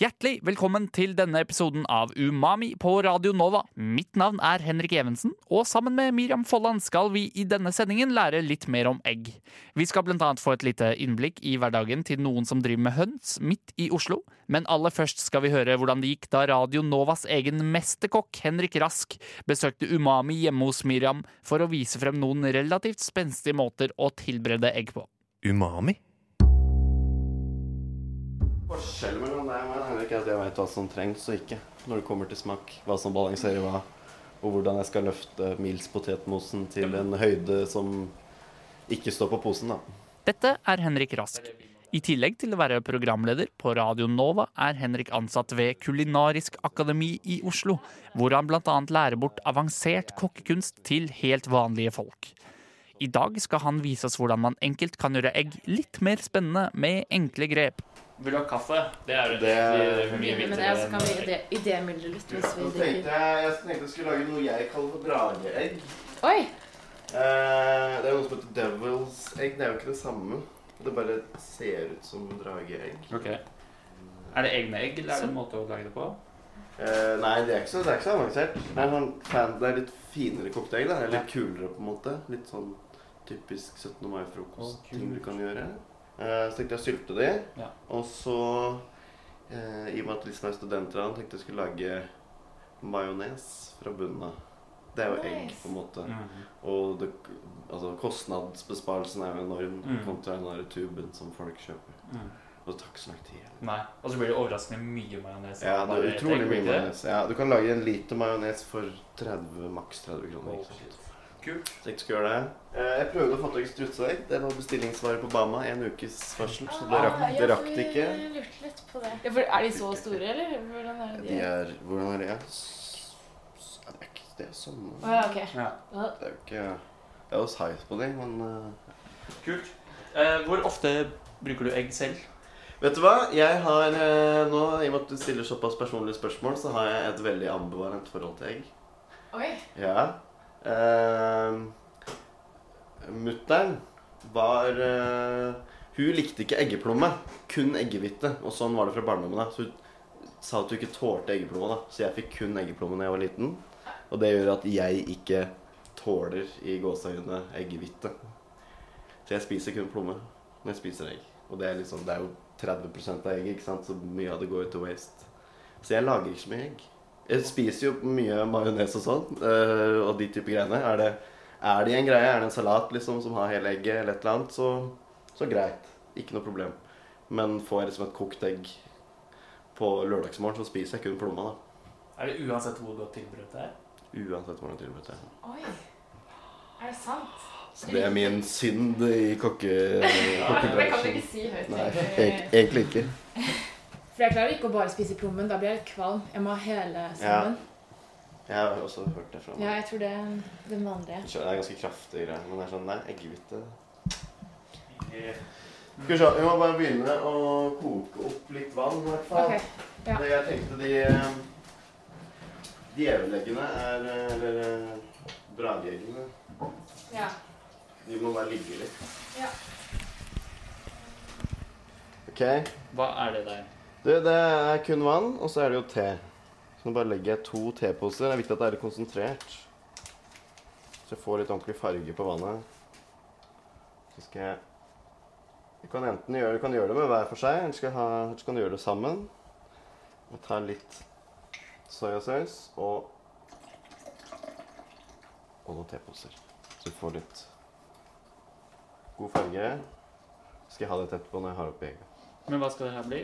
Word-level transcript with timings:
Hjertelig 0.00 0.38
velkommen 0.48 0.86
til 0.96 1.10
denne 1.12 1.42
episoden 1.44 1.82
av 1.92 2.14
Umami 2.16 2.70
på 2.80 2.94
Radio 3.04 3.34
Nova. 3.36 3.58
Mitt 3.76 4.16
navn 4.16 4.38
er 4.40 4.62
Henrik 4.64 4.94
Evensen, 4.96 5.34
og 5.52 5.66
sammen 5.68 5.92
med 5.92 6.14
Miriam 6.16 6.46
Folland 6.48 6.80
skal 6.80 7.10
vi 7.12 7.26
i 7.36 7.44
denne 7.44 7.68
sendingen 7.68 8.14
lære 8.16 8.40
litt 8.40 8.64
mer 8.72 8.88
om 8.88 9.02
egg. 9.04 9.28
Vi 9.76 9.88
skal 9.90 10.08
annet 10.08 10.40
få 10.40 10.54
et 10.56 10.64
lite 10.64 10.94
innblikk 10.96 11.44
i 11.44 11.58
hverdagen 11.60 12.00
til 12.08 12.24
noen 12.24 12.48
som 12.48 12.64
driver 12.64 12.86
med 12.88 12.96
høns 12.96 13.36
midt 13.44 13.76
i 13.76 13.90
Oslo. 13.92 14.22
Men 14.48 14.64
aller 14.72 14.88
først 14.88 15.20
skal 15.20 15.44
vi 15.44 15.52
høre 15.52 15.76
hvordan 15.76 16.00
det 16.00 16.14
gikk 16.14 16.30
da 16.32 16.46
Radio 16.48 16.80
Novas 16.80 17.28
egen 17.28 17.60
mesterkokk 17.60 18.40
Henrik 18.40 18.80
Rask 18.80 19.20
besøkte 19.44 19.84
Umami 19.84 20.46
hjemme 20.46 20.64
hos 20.64 20.80
Miriam 20.80 21.26
for 21.44 21.60
å 21.60 21.68
vise 21.68 22.00
frem 22.00 22.16
noen 22.16 22.48
relativt 22.48 23.04
spenstige 23.04 23.60
måter 23.60 23.92
å 24.00 24.08
tilberede 24.16 24.72
egg 24.72 24.96
på. 24.96 25.04
Umami? 25.44 26.00
Forskjellen 28.70 29.24
mellom 29.24 29.48
deg 29.50 29.64
og 29.64 29.70
meg 29.72 29.80
Henrik, 29.88 30.12
er 30.14 30.20
at 30.20 30.28
jeg 30.30 30.38
veit 30.38 30.58
hva 30.60 30.64
som 30.70 30.88
trengs 30.90 31.24
og 31.26 31.40
ikke. 31.40 31.56
Når 31.90 31.98
det 31.98 32.04
kommer 32.06 32.28
til 32.30 32.38
smak. 32.38 32.70
Hva 32.86 32.94
som 33.02 33.16
balanserer 33.16 33.64
hva. 33.64 33.80
Og 34.44 34.54
hvordan 34.54 34.78
jeg 34.78 34.86
skal 34.86 35.08
løfte 35.10 35.48
Mils 35.58 35.88
potetmosen 35.90 36.68
til 36.70 36.94
en 36.94 37.16
høyde 37.18 37.64
som 37.66 38.06
ikke 38.94 39.10
står 39.10 39.32
på 39.32 39.40
posen. 39.48 39.74
da. 39.74 39.80
Dette 40.30 40.54
er 40.54 40.84
Henrik 40.86 41.18
Rask. 41.18 41.50
I 41.90 41.98
tillegg 41.98 42.38
til 42.38 42.54
å 42.54 42.60
være 42.60 42.78
programleder 42.86 43.50
på 43.58 43.74
Radio 43.74 44.06
Nova 44.06 44.46
er 44.54 44.78
Henrik 44.78 45.10
ansatt 45.18 45.50
ved 45.58 45.80
Kulinarisk 45.82 46.54
akademi 46.62 47.16
i 47.26 47.40
Oslo, 47.42 47.80
hvor 48.14 48.38
han 48.38 48.46
bl.a. 48.46 48.76
lærer 48.86 49.18
bort 49.18 49.42
avansert 49.50 50.14
kokkekunst 50.14 50.84
til 50.86 51.10
helt 51.24 51.50
vanlige 51.50 51.96
folk. 51.98 52.30
I 53.02 53.10
dag 53.10 53.34
skal 53.42 53.64
han 53.64 53.82
vise 53.82 54.06
oss 54.06 54.20
hvordan 54.20 54.44
man 54.44 54.56
enkelt 54.62 54.98
kan 55.00 55.18
gjøre 55.18 55.34
egg 55.34 55.58
litt 55.66 55.98
mer 56.04 56.22
spennende 56.22 56.68
med 56.78 57.10
enkle 57.10 57.50
grep. 57.50 57.82
Vil 58.20 58.32
du 58.32 58.36
ha 58.38 58.44
kaffe? 58.44 58.78
Det 59.06 59.14
er 59.16 59.28
Det 59.40 59.48
er- 59.48 60.10
Men 60.18 60.50
det, 60.50 60.76
så 60.76 60.90
kan 60.90 61.00
vi 61.00 61.12
ide- 61.22 61.40
idémyldre 61.50 62.08
litt 62.12 62.28
hvis 62.34 62.56
vi 62.56 62.64
drikker. 62.78 63.04
jeg, 63.04 63.52
tenkte 63.64 63.80
jeg 63.80 63.88
skulle 63.88 64.10
lage 64.10 64.24
noe 64.28 64.42
jeg 64.44 64.68
kaller 64.72 64.90
for 64.90 64.98
drageegg. 65.08 65.80
Oi! 66.22 66.40
Eh, 67.12 68.02
det 68.02 68.06
er 68.06 68.14
noe 68.14 68.28
som 68.28 68.38
heter 68.38 68.52
devil's 68.60 69.40
egg. 69.40 69.56
Det 69.58 69.66
er 69.66 69.72
jo 69.72 69.78
ikke 69.78 69.86
det 69.86 69.96
samme. 69.96 70.42
Det 70.84 70.94
bare 70.94 71.20
ser 71.38 71.86
ut 71.90 72.04
som 72.04 72.28
drageegg. 72.42 72.96
Er 74.36 74.42
det 74.42 74.52
egne 74.52 74.76
egg, 74.78 74.98
eller 74.98 75.12
er 75.14 75.20
det 75.20 75.28
en 75.28 75.34
måte 75.34 75.58
å 75.58 75.68
lage 75.68 75.84
det 75.84 75.94
på? 75.94 76.14
Eh, 76.78 77.16
nei, 77.20 77.44
det 77.44 77.54
er 77.54 77.60
ikke 77.64 77.68
så, 77.72 77.82
det 77.84 77.88
er 77.92 77.98
ikke 77.98 78.04
så 78.04 78.14
avansert. 78.16 78.54
Det 78.54 78.78
er, 78.78 78.88
sånn 78.94 79.08
fan, 79.24 79.58
det 79.60 79.68
er 79.68 79.76
litt 79.80 79.90
finere 80.12 80.50
kokte 80.54 80.78
egg. 80.78 80.88
da. 80.88 81.00
Det 81.00 81.08
er 81.08 81.10
Litt 81.18 81.32
kulere, 81.32 81.68
på 81.74 81.78
en 81.82 81.88
måte. 81.90 82.20
Litt 82.30 82.46
sånn 82.48 82.74
typisk 83.26 83.76
17. 83.76 84.08
mai-frokost-ting 84.10 85.14
du 85.14 85.20
kan 85.20 85.38
gjøre. 85.38 85.66
Eh, 86.20 86.46
så 86.50 86.56
tenkte 86.56 86.76
jeg 86.76 86.80
å 86.80 86.84
sylte 86.84 87.14
de. 87.16 87.28
Ja. 87.62 87.70
Og 87.96 88.04
så, 88.04 88.36
eh, 89.50 89.88
i 89.94 90.00
og 90.02 90.06
med 90.10 90.16
at 90.18 90.26
liksom 90.28 90.48
er 90.50 90.52
studenter, 90.58 91.00
han 91.02 91.14
tenkte 91.16 91.38
jeg 91.38 91.46
skulle 91.46 91.64
lage 91.66 92.02
majones 92.82 93.74
fra 93.82 93.92
bunnen 93.92 94.22
av. 94.28 94.36
Det 94.96 95.04
er 95.04 95.12
jo 95.14 95.22
egg, 95.22 95.52
på 95.62 95.68
en 95.70 95.74
måte. 95.76 96.02
Mm. 96.04 96.44
Og 96.66 96.96
det, 97.00 97.08
altså, 97.70 97.92
kostnadsbesparelsen 98.02 99.22
er 99.22 99.36
jo 99.36 99.44
enorm 99.46 99.82
Mm. 99.86 100.04
kontra 100.04 100.34
den 100.36 100.44
der 100.44 100.64
tuben 100.64 101.12
som 101.14 101.30
folk 101.32 101.56
kjøper. 101.58 101.94
Og 102.66 102.74
det 102.74 102.78
tar 102.82 102.88
ikke 102.92 102.98
så 103.00 103.08
lang 103.12 103.22
tid. 103.24 103.46
Nei. 103.62 103.78
Og 104.02 104.10
så 104.10 104.18
blir 104.18 104.28
det 104.28 104.36
overraskende 104.36 104.80
mye 104.84 105.22
majones. 105.22 105.62
Ja, 105.62 105.86
det 105.86 105.94
er 105.96 106.18
utrolig 106.18 106.46
mye 106.50 106.62
majones. 106.66 107.04
Ja, 107.04 107.26
du 107.26 107.34
kan 107.34 107.48
lage 107.48 107.70
en 107.72 107.84
liter 107.84 108.16
majones 108.16 108.62
for 108.64 108.82
30, 109.16 109.70
maks 109.70 110.02
30 110.04 110.30
kroner. 110.32 110.52
ikke 110.58 110.64
sant? 110.66 110.98
Kult. 111.44 111.68
Så 111.80 111.88
jeg 111.88 111.94
ikke 111.94 112.02
skal 112.04 112.14
gjøre 112.16 112.30
det. 112.30 112.48
Eh, 112.76 112.90
Jeg 113.00 113.06
prøvde 113.14 113.36
å 113.36 113.40
få 113.40 113.48
tak 113.54 113.62
i 113.64 113.68
strutseegg. 113.70 114.18
Det 114.28 114.40
var 114.42 114.56
bestillingsvare 114.58 115.20
på 115.22 115.30
Bama. 115.32 115.62
En 115.66 115.84
ukes 115.86 116.18
varsel, 116.38 116.68
så 116.68 116.88
det 116.90 117.00
rakk, 117.06 117.22
det 117.38 117.48
rakk 117.50 117.64
det 117.70 117.84
ikke. 117.86 118.04
Vi 118.18 118.26
lurte 118.34 118.64
litt 118.66 118.82
på 118.92 119.00
det. 119.04 119.12
Ja, 119.24 119.32
for 119.38 119.40
er 119.58 119.62
de 119.66 119.70
så 119.78 119.92
store, 120.02 120.20
eller? 120.34 120.52
Hvordan 120.74 121.00
er 121.06 121.14
De 121.16 121.28
de? 121.28 121.38
er 121.40 121.72
Hvordan 121.88 122.12
er 122.14 122.18
det? 122.26 122.36
S- 122.46 123.14
s- 123.58 123.78
Det 123.86 123.94
er 123.96 124.10
ikke 124.10 124.28
det 124.42 124.48
som 124.54 124.74
sånn 125.00 125.08
Å 125.08 125.14
ja, 125.16 125.22
okay. 125.30 125.46
Ja. 125.54 125.68
Ja. 125.94 126.10
Det 126.20 126.28
er 126.28 126.30
jo 126.30 126.40
ikke 126.44 126.60
Jeg 126.60 127.38
er 127.38 127.40
jo 127.40 127.46
size 127.56 127.88
på 127.88 127.98
dem, 128.00 128.14
men 128.20 128.40
uh... 128.42 128.94
Kult. 129.44 129.72
Eh, 130.14 130.38
hvor 130.46 130.64
ofte 130.66 130.92
bruker 131.44 131.64
du 131.64 131.70
egg 131.72 131.92
selv? 131.94 132.16
Vet 132.80 132.94
du 132.96 133.00
hva? 133.04 133.30
Jeg 133.32 133.60
har 133.64 133.92
eh, 133.92 134.46
nå, 134.50 134.62
I 134.82 134.88
og 134.88 134.92
med 134.92 135.00
at 135.02 135.08
du 135.12 135.16
stiller 135.20 135.44
såpass 135.44 135.76
personlige 135.78 136.16
spørsmål, 136.20 136.56
så 136.58 136.72
har 136.74 136.86
jeg 136.88 137.08
et 137.14 137.22
veldig 137.24 137.48
ambivalent 137.52 138.08
forhold 138.08 138.36
til 138.38 138.46
egg. 138.54 138.64
Oi. 139.36 139.50
Ja. 139.78 140.08
Uh, 140.60 141.66
Mutter'n 143.10 143.76
var 144.32 144.80
eh, 144.80 145.54
Hun 145.96 146.12
likte 146.14 146.44
ikke 146.44 146.58
eggeplomme, 146.60 147.08
kun 147.50 147.74
eggehvite. 147.78 148.36
Og 148.44 148.54
sånn 148.54 148.76
var 148.76 148.88
det 148.88 148.96
fra 148.96 149.06
barndommen. 149.08 149.50
Så 149.52 149.66
hun 149.66 149.72
sa 150.40 150.60
at 150.60 150.70
hun 150.70 150.78
ikke 150.78 150.92
tålte 150.94 151.34
eggeplomme. 151.34 151.72
da. 151.72 151.78
Så 151.90 152.04
jeg 152.04 152.16
fikk 152.18 152.36
kun 152.38 152.60
eggeplomme 152.60 153.00
da 153.00 153.08
jeg 153.08 153.16
var 153.16 153.24
liten. 153.24 153.56
Og 154.10 154.20
det 154.22 154.30
gjør 154.32 154.52
at 154.54 154.68
jeg 154.68 155.02
ikke 155.16 155.42
tåler 155.98 156.54
i 156.62 156.78
gåseøynene 156.82 157.42
eggehvite. 157.58 158.12
Så 159.26 159.36
jeg 159.36 159.46
spiser 159.46 159.76
kun 159.76 159.90
plomme 159.92 160.16
når 160.62 160.72
jeg 160.72 160.80
spiser 160.80 161.10
egg. 161.12 161.26
Og 161.50 161.58
det 161.58 161.68
er, 161.68 161.76
liksom, 161.80 162.04
det 162.06 162.14
er 162.14 162.24
jo 162.24 162.30
30 162.60 163.12
av 163.16 163.28
egg, 163.34 163.50
ikke 163.50 163.64
sant? 163.64 163.86
så 163.86 163.96
mye 163.96 164.30
av 164.32 164.40
det 164.40 164.48
går 164.50 164.70
til 164.70 164.84
waste. 164.84 165.26
Så 165.82 165.96
jeg 165.96 166.04
lager 166.04 166.30
ikke 166.30 166.44
så 166.44 166.52
mye 166.52 166.66
egg. 166.68 166.82
Jeg 167.30 167.46
spiser 167.46 167.86
jo 167.86 167.92
mye 168.02 168.42
majones 168.50 168.96
og 168.98 169.02
sånn, 169.04 169.26
øh, 169.38 170.00
og 170.08 170.16
de 170.18 170.26
type 170.34 170.50
greiene. 170.50 170.80
Er 170.82 170.98
det, 170.98 171.10
er 171.62 171.84
det 171.86 171.94
en 171.94 172.08
greie, 172.08 172.30
er 172.32 172.40
det 172.42 172.48
en 172.48 172.54
salat 172.54 172.90
liksom 172.94 173.20
som 173.22 173.36
har 173.38 173.52
hele 173.52 173.70
egget, 173.70 174.00
eller 174.00 174.16
et 174.16 174.24
eller 174.24 174.40
annet, 174.40 174.56
så, 174.56 174.70
så 175.38 175.46
greit. 175.50 175.86
Ikke 176.18 176.34
noe 176.34 176.46
problem. 176.46 176.74
Men 177.30 177.60
får 177.62 177.84
jeg 177.84 177.92
liksom 177.92 178.08
et 178.08 178.16
kokt 178.16 178.42
egg 178.48 178.72
på 179.78 179.92
lørdagsmorgen, 180.10 180.58
så 180.58 180.66
spiser 180.66 180.98
jeg 180.98 181.06
kun 181.06 181.20
plomma, 181.22 181.52
da. 181.52 181.94
Er 182.20 182.32
det 182.32 182.50
uansett 182.50 182.82
hvor 182.82 182.98
godt 182.98 183.14
tilberedt 183.16 183.54
det 183.54 183.62
er? 183.68 183.70
Uansett 184.10 184.58
hvordan 184.58 184.82
jeg 184.82 184.90
det 184.90 185.06
det. 185.06 185.32
Oi. 185.46 185.62
Er 186.82 186.90
det 186.90 186.98
sant? 186.98 187.48
Så 187.74 187.86
det 187.94 188.02
er 188.04 188.10
min 188.10 188.42
synd 188.42 189.00
i 189.06 189.34
kokke, 189.40 189.68
Det 190.02 190.10
kan 190.42 190.72
du 190.74 190.80
ikke 190.82 191.22
si 191.30 191.46
høyt. 191.48 191.70
Nei, 191.70 191.90
egentlig 192.52 192.88
ikke. 192.90 193.06
For 194.20 194.26
jeg 194.26 194.34
klarer 194.36 194.50
ikke 194.52 194.68
å 194.68 194.72
bare 194.74 194.92
spise 194.92 195.14
plommen. 195.16 195.46
Da 195.48 195.56
blir 195.56 195.70
jeg 195.70 195.78
litt 195.78 195.90
kvalm. 195.94 196.18
Jeg 196.28 196.42
må 196.44 196.50
ha 196.52 196.60
hele 196.60 197.04
sammen. 197.16 197.54
Jeg 198.50 198.56
har 198.58 198.82
også 198.84 199.06
hørt 199.14 199.30
det 199.32 199.38
fra 199.40 199.54
meg. 199.54 199.62
Ja, 199.64 199.76
jeg 199.78 199.86
tror 199.88 200.02
det 200.02 200.10
er 200.12 200.26
den 200.68 200.82
vanlige. 200.84 201.20
Det 201.24 201.40
er 201.40 201.56
ganske 201.56 201.76
kraftig 201.80 202.26
greier, 202.26 202.42
men 202.50 202.60
det 202.60 202.66
er 202.66 202.74
sånn, 202.74 202.84
nei, 202.90 202.96
eggehvite 203.14 203.60
Skal 205.06 206.10
vi 206.10 206.18
se, 206.20 206.28
vi 206.36 206.44
må 206.44 206.52
bare 206.60 206.76
begynne 206.82 207.16
å 207.30 207.32
koke 207.80 208.26
opp 208.28 208.52
litt 208.58 208.76
vann, 208.76 209.00
i 209.00 209.08
hvert 209.08 209.26
fall. 209.30 209.54
Okay. 209.54 209.88
Ja. 210.10 210.20
Det 210.20 210.30
jeg 210.34 210.46
tenkte 210.50 210.82
de 210.84 210.92
eh, 211.00 211.32
Djeveleggene 213.00 213.72
er 213.80 214.06
eh, 214.12 214.36
Eller 214.36 214.62
eh, 214.66 215.34
drageeggene. 215.56 216.28
Ja. 217.16 217.32
De 218.04 218.20
må 218.20 218.36
bare 218.36 218.52
ligge 218.52 218.84
litt. 218.84 219.02
Ja. 219.40 219.52
OK. 222.28 222.48
Hva 222.92 223.12
er 223.24 223.38
det 223.40 223.46
der? 223.48 223.68
Du, 224.00 224.08
det 224.24 224.32
er 224.32 224.78
kun 224.80 225.02
vann, 225.04 225.34
og 225.44 225.50
så 225.52 225.60
er 225.60 225.72
det 225.72 225.76
jo 225.76 225.88
te. 225.92 226.06
Så 226.80 226.88
nå 226.88 226.94
bare 226.96 227.10
legger 227.10 227.34
jeg 227.34 227.44
to 227.44 227.60
teposer. 227.76 228.30
Det 228.30 228.32
er 228.32 228.40
viktig 228.40 228.54
at 228.54 228.62
det 228.62 228.68
er 228.68 228.74
litt 228.76 228.84
konsentrert. 228.84 229.56
Så 231.04 231.12
jeg 231.12 231.20
får 231.20 231.42
litt 231.42 231.52
ordentlig 231.52 231.76
farge 231.76 232.14
på 232.16 232.24
vannet. 232.24 232.62
Så 234.14 234.24
skal 234.24 234.46
jeg 234.46 234.58
Du 235.80 235.86
kan 235.88 236.04
enten 236.04 236.36
gjøre, 236.36 236.58
kan 236.60 236.72
gjøre 236.76 236.88
det 236.90 236.96
med 236.96 237.06
hver 237.08 237.28
for 237.28 237.40
seg, 237.40 237.62
eller 237.64 238.36
så 238.36 238.44
kan 238.44 238.56
du 238.56 238.60
gjøre 238.60 238.74
det 238.74 238.82
sammen. 238.82 239.22
Jeg 240.30 240.42
tar 240.44 240.60
litt 240.64 240.98
soyasaus 241.88 242.58
og 242.76 243.08
og 245.70 245.74
noen 245.76 245.88
teposer. 245.88 246.36
Så 246.78 246.90
du 246.90 246.96
får 247.00 247.16
litt 247.16 247.42
god 249.18 249.34
farge. 249.36 249.66
Så 250.68 250.76
skal 250.76 250.86
jeg 250.86 250.92
ha 250.92 251.00
det 251.00 251.10
etterpå 251.10 251.40
når 251.40 251.52
jeg 251.52 251.60
har 251.60 251.74
oppi 251.74 251.90
egget. 251.92 252.09
Men 252.48 252.60
hva 252.62 252.70
skal 252.72 252.88
det 252.88 252.94
her 252.96 253.06
bli? 253.06 253.18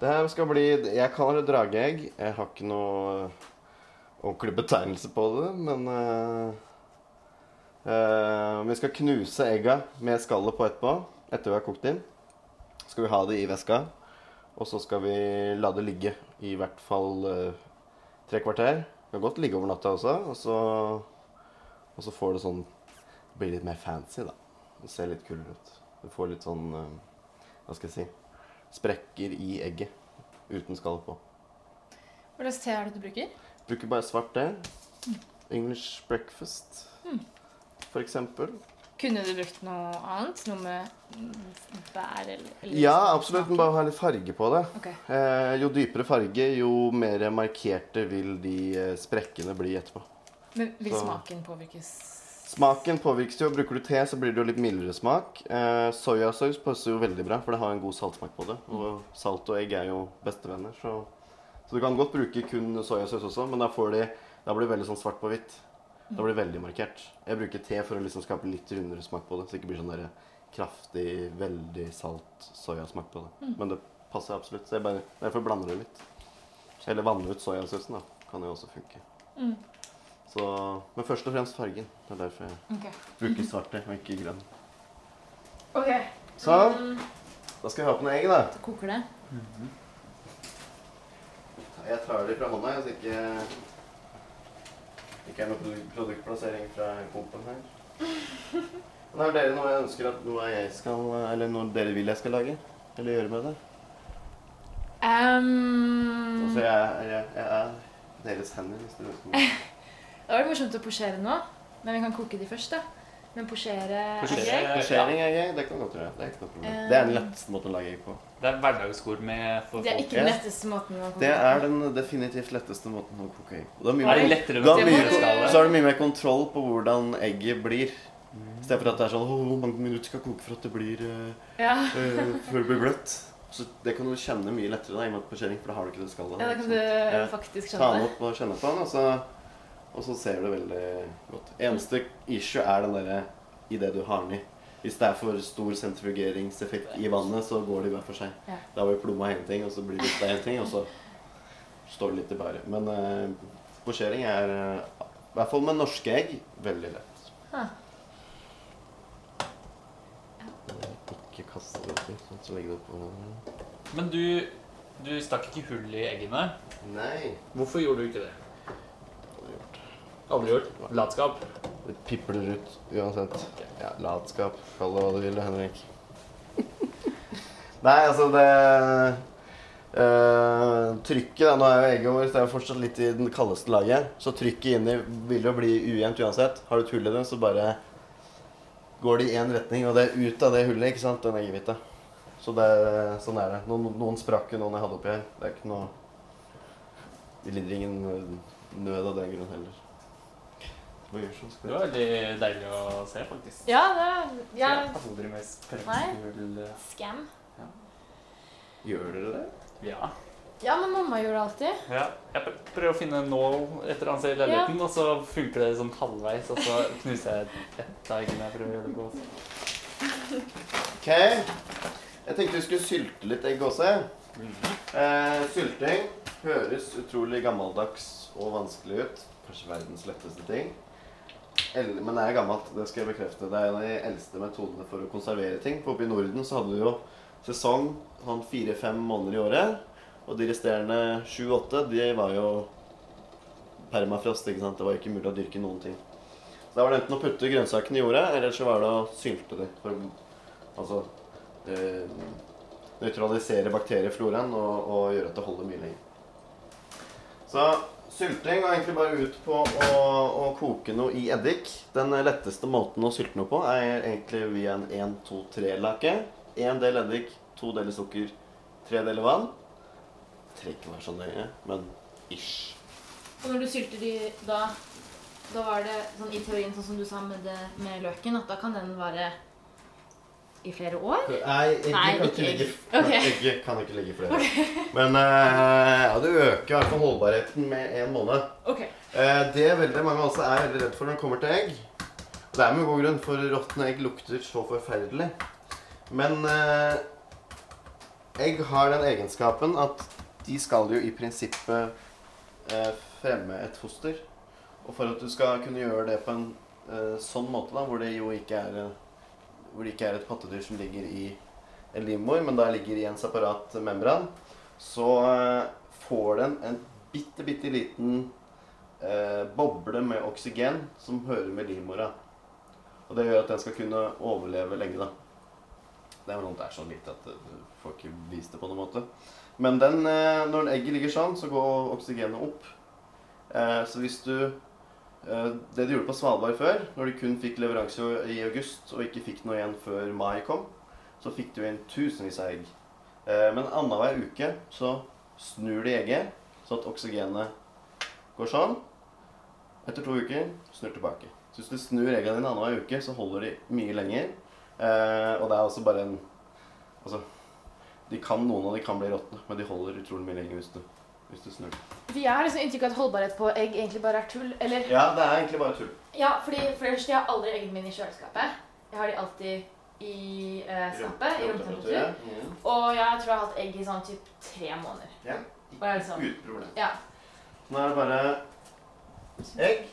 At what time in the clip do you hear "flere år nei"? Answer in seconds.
280.72-281.68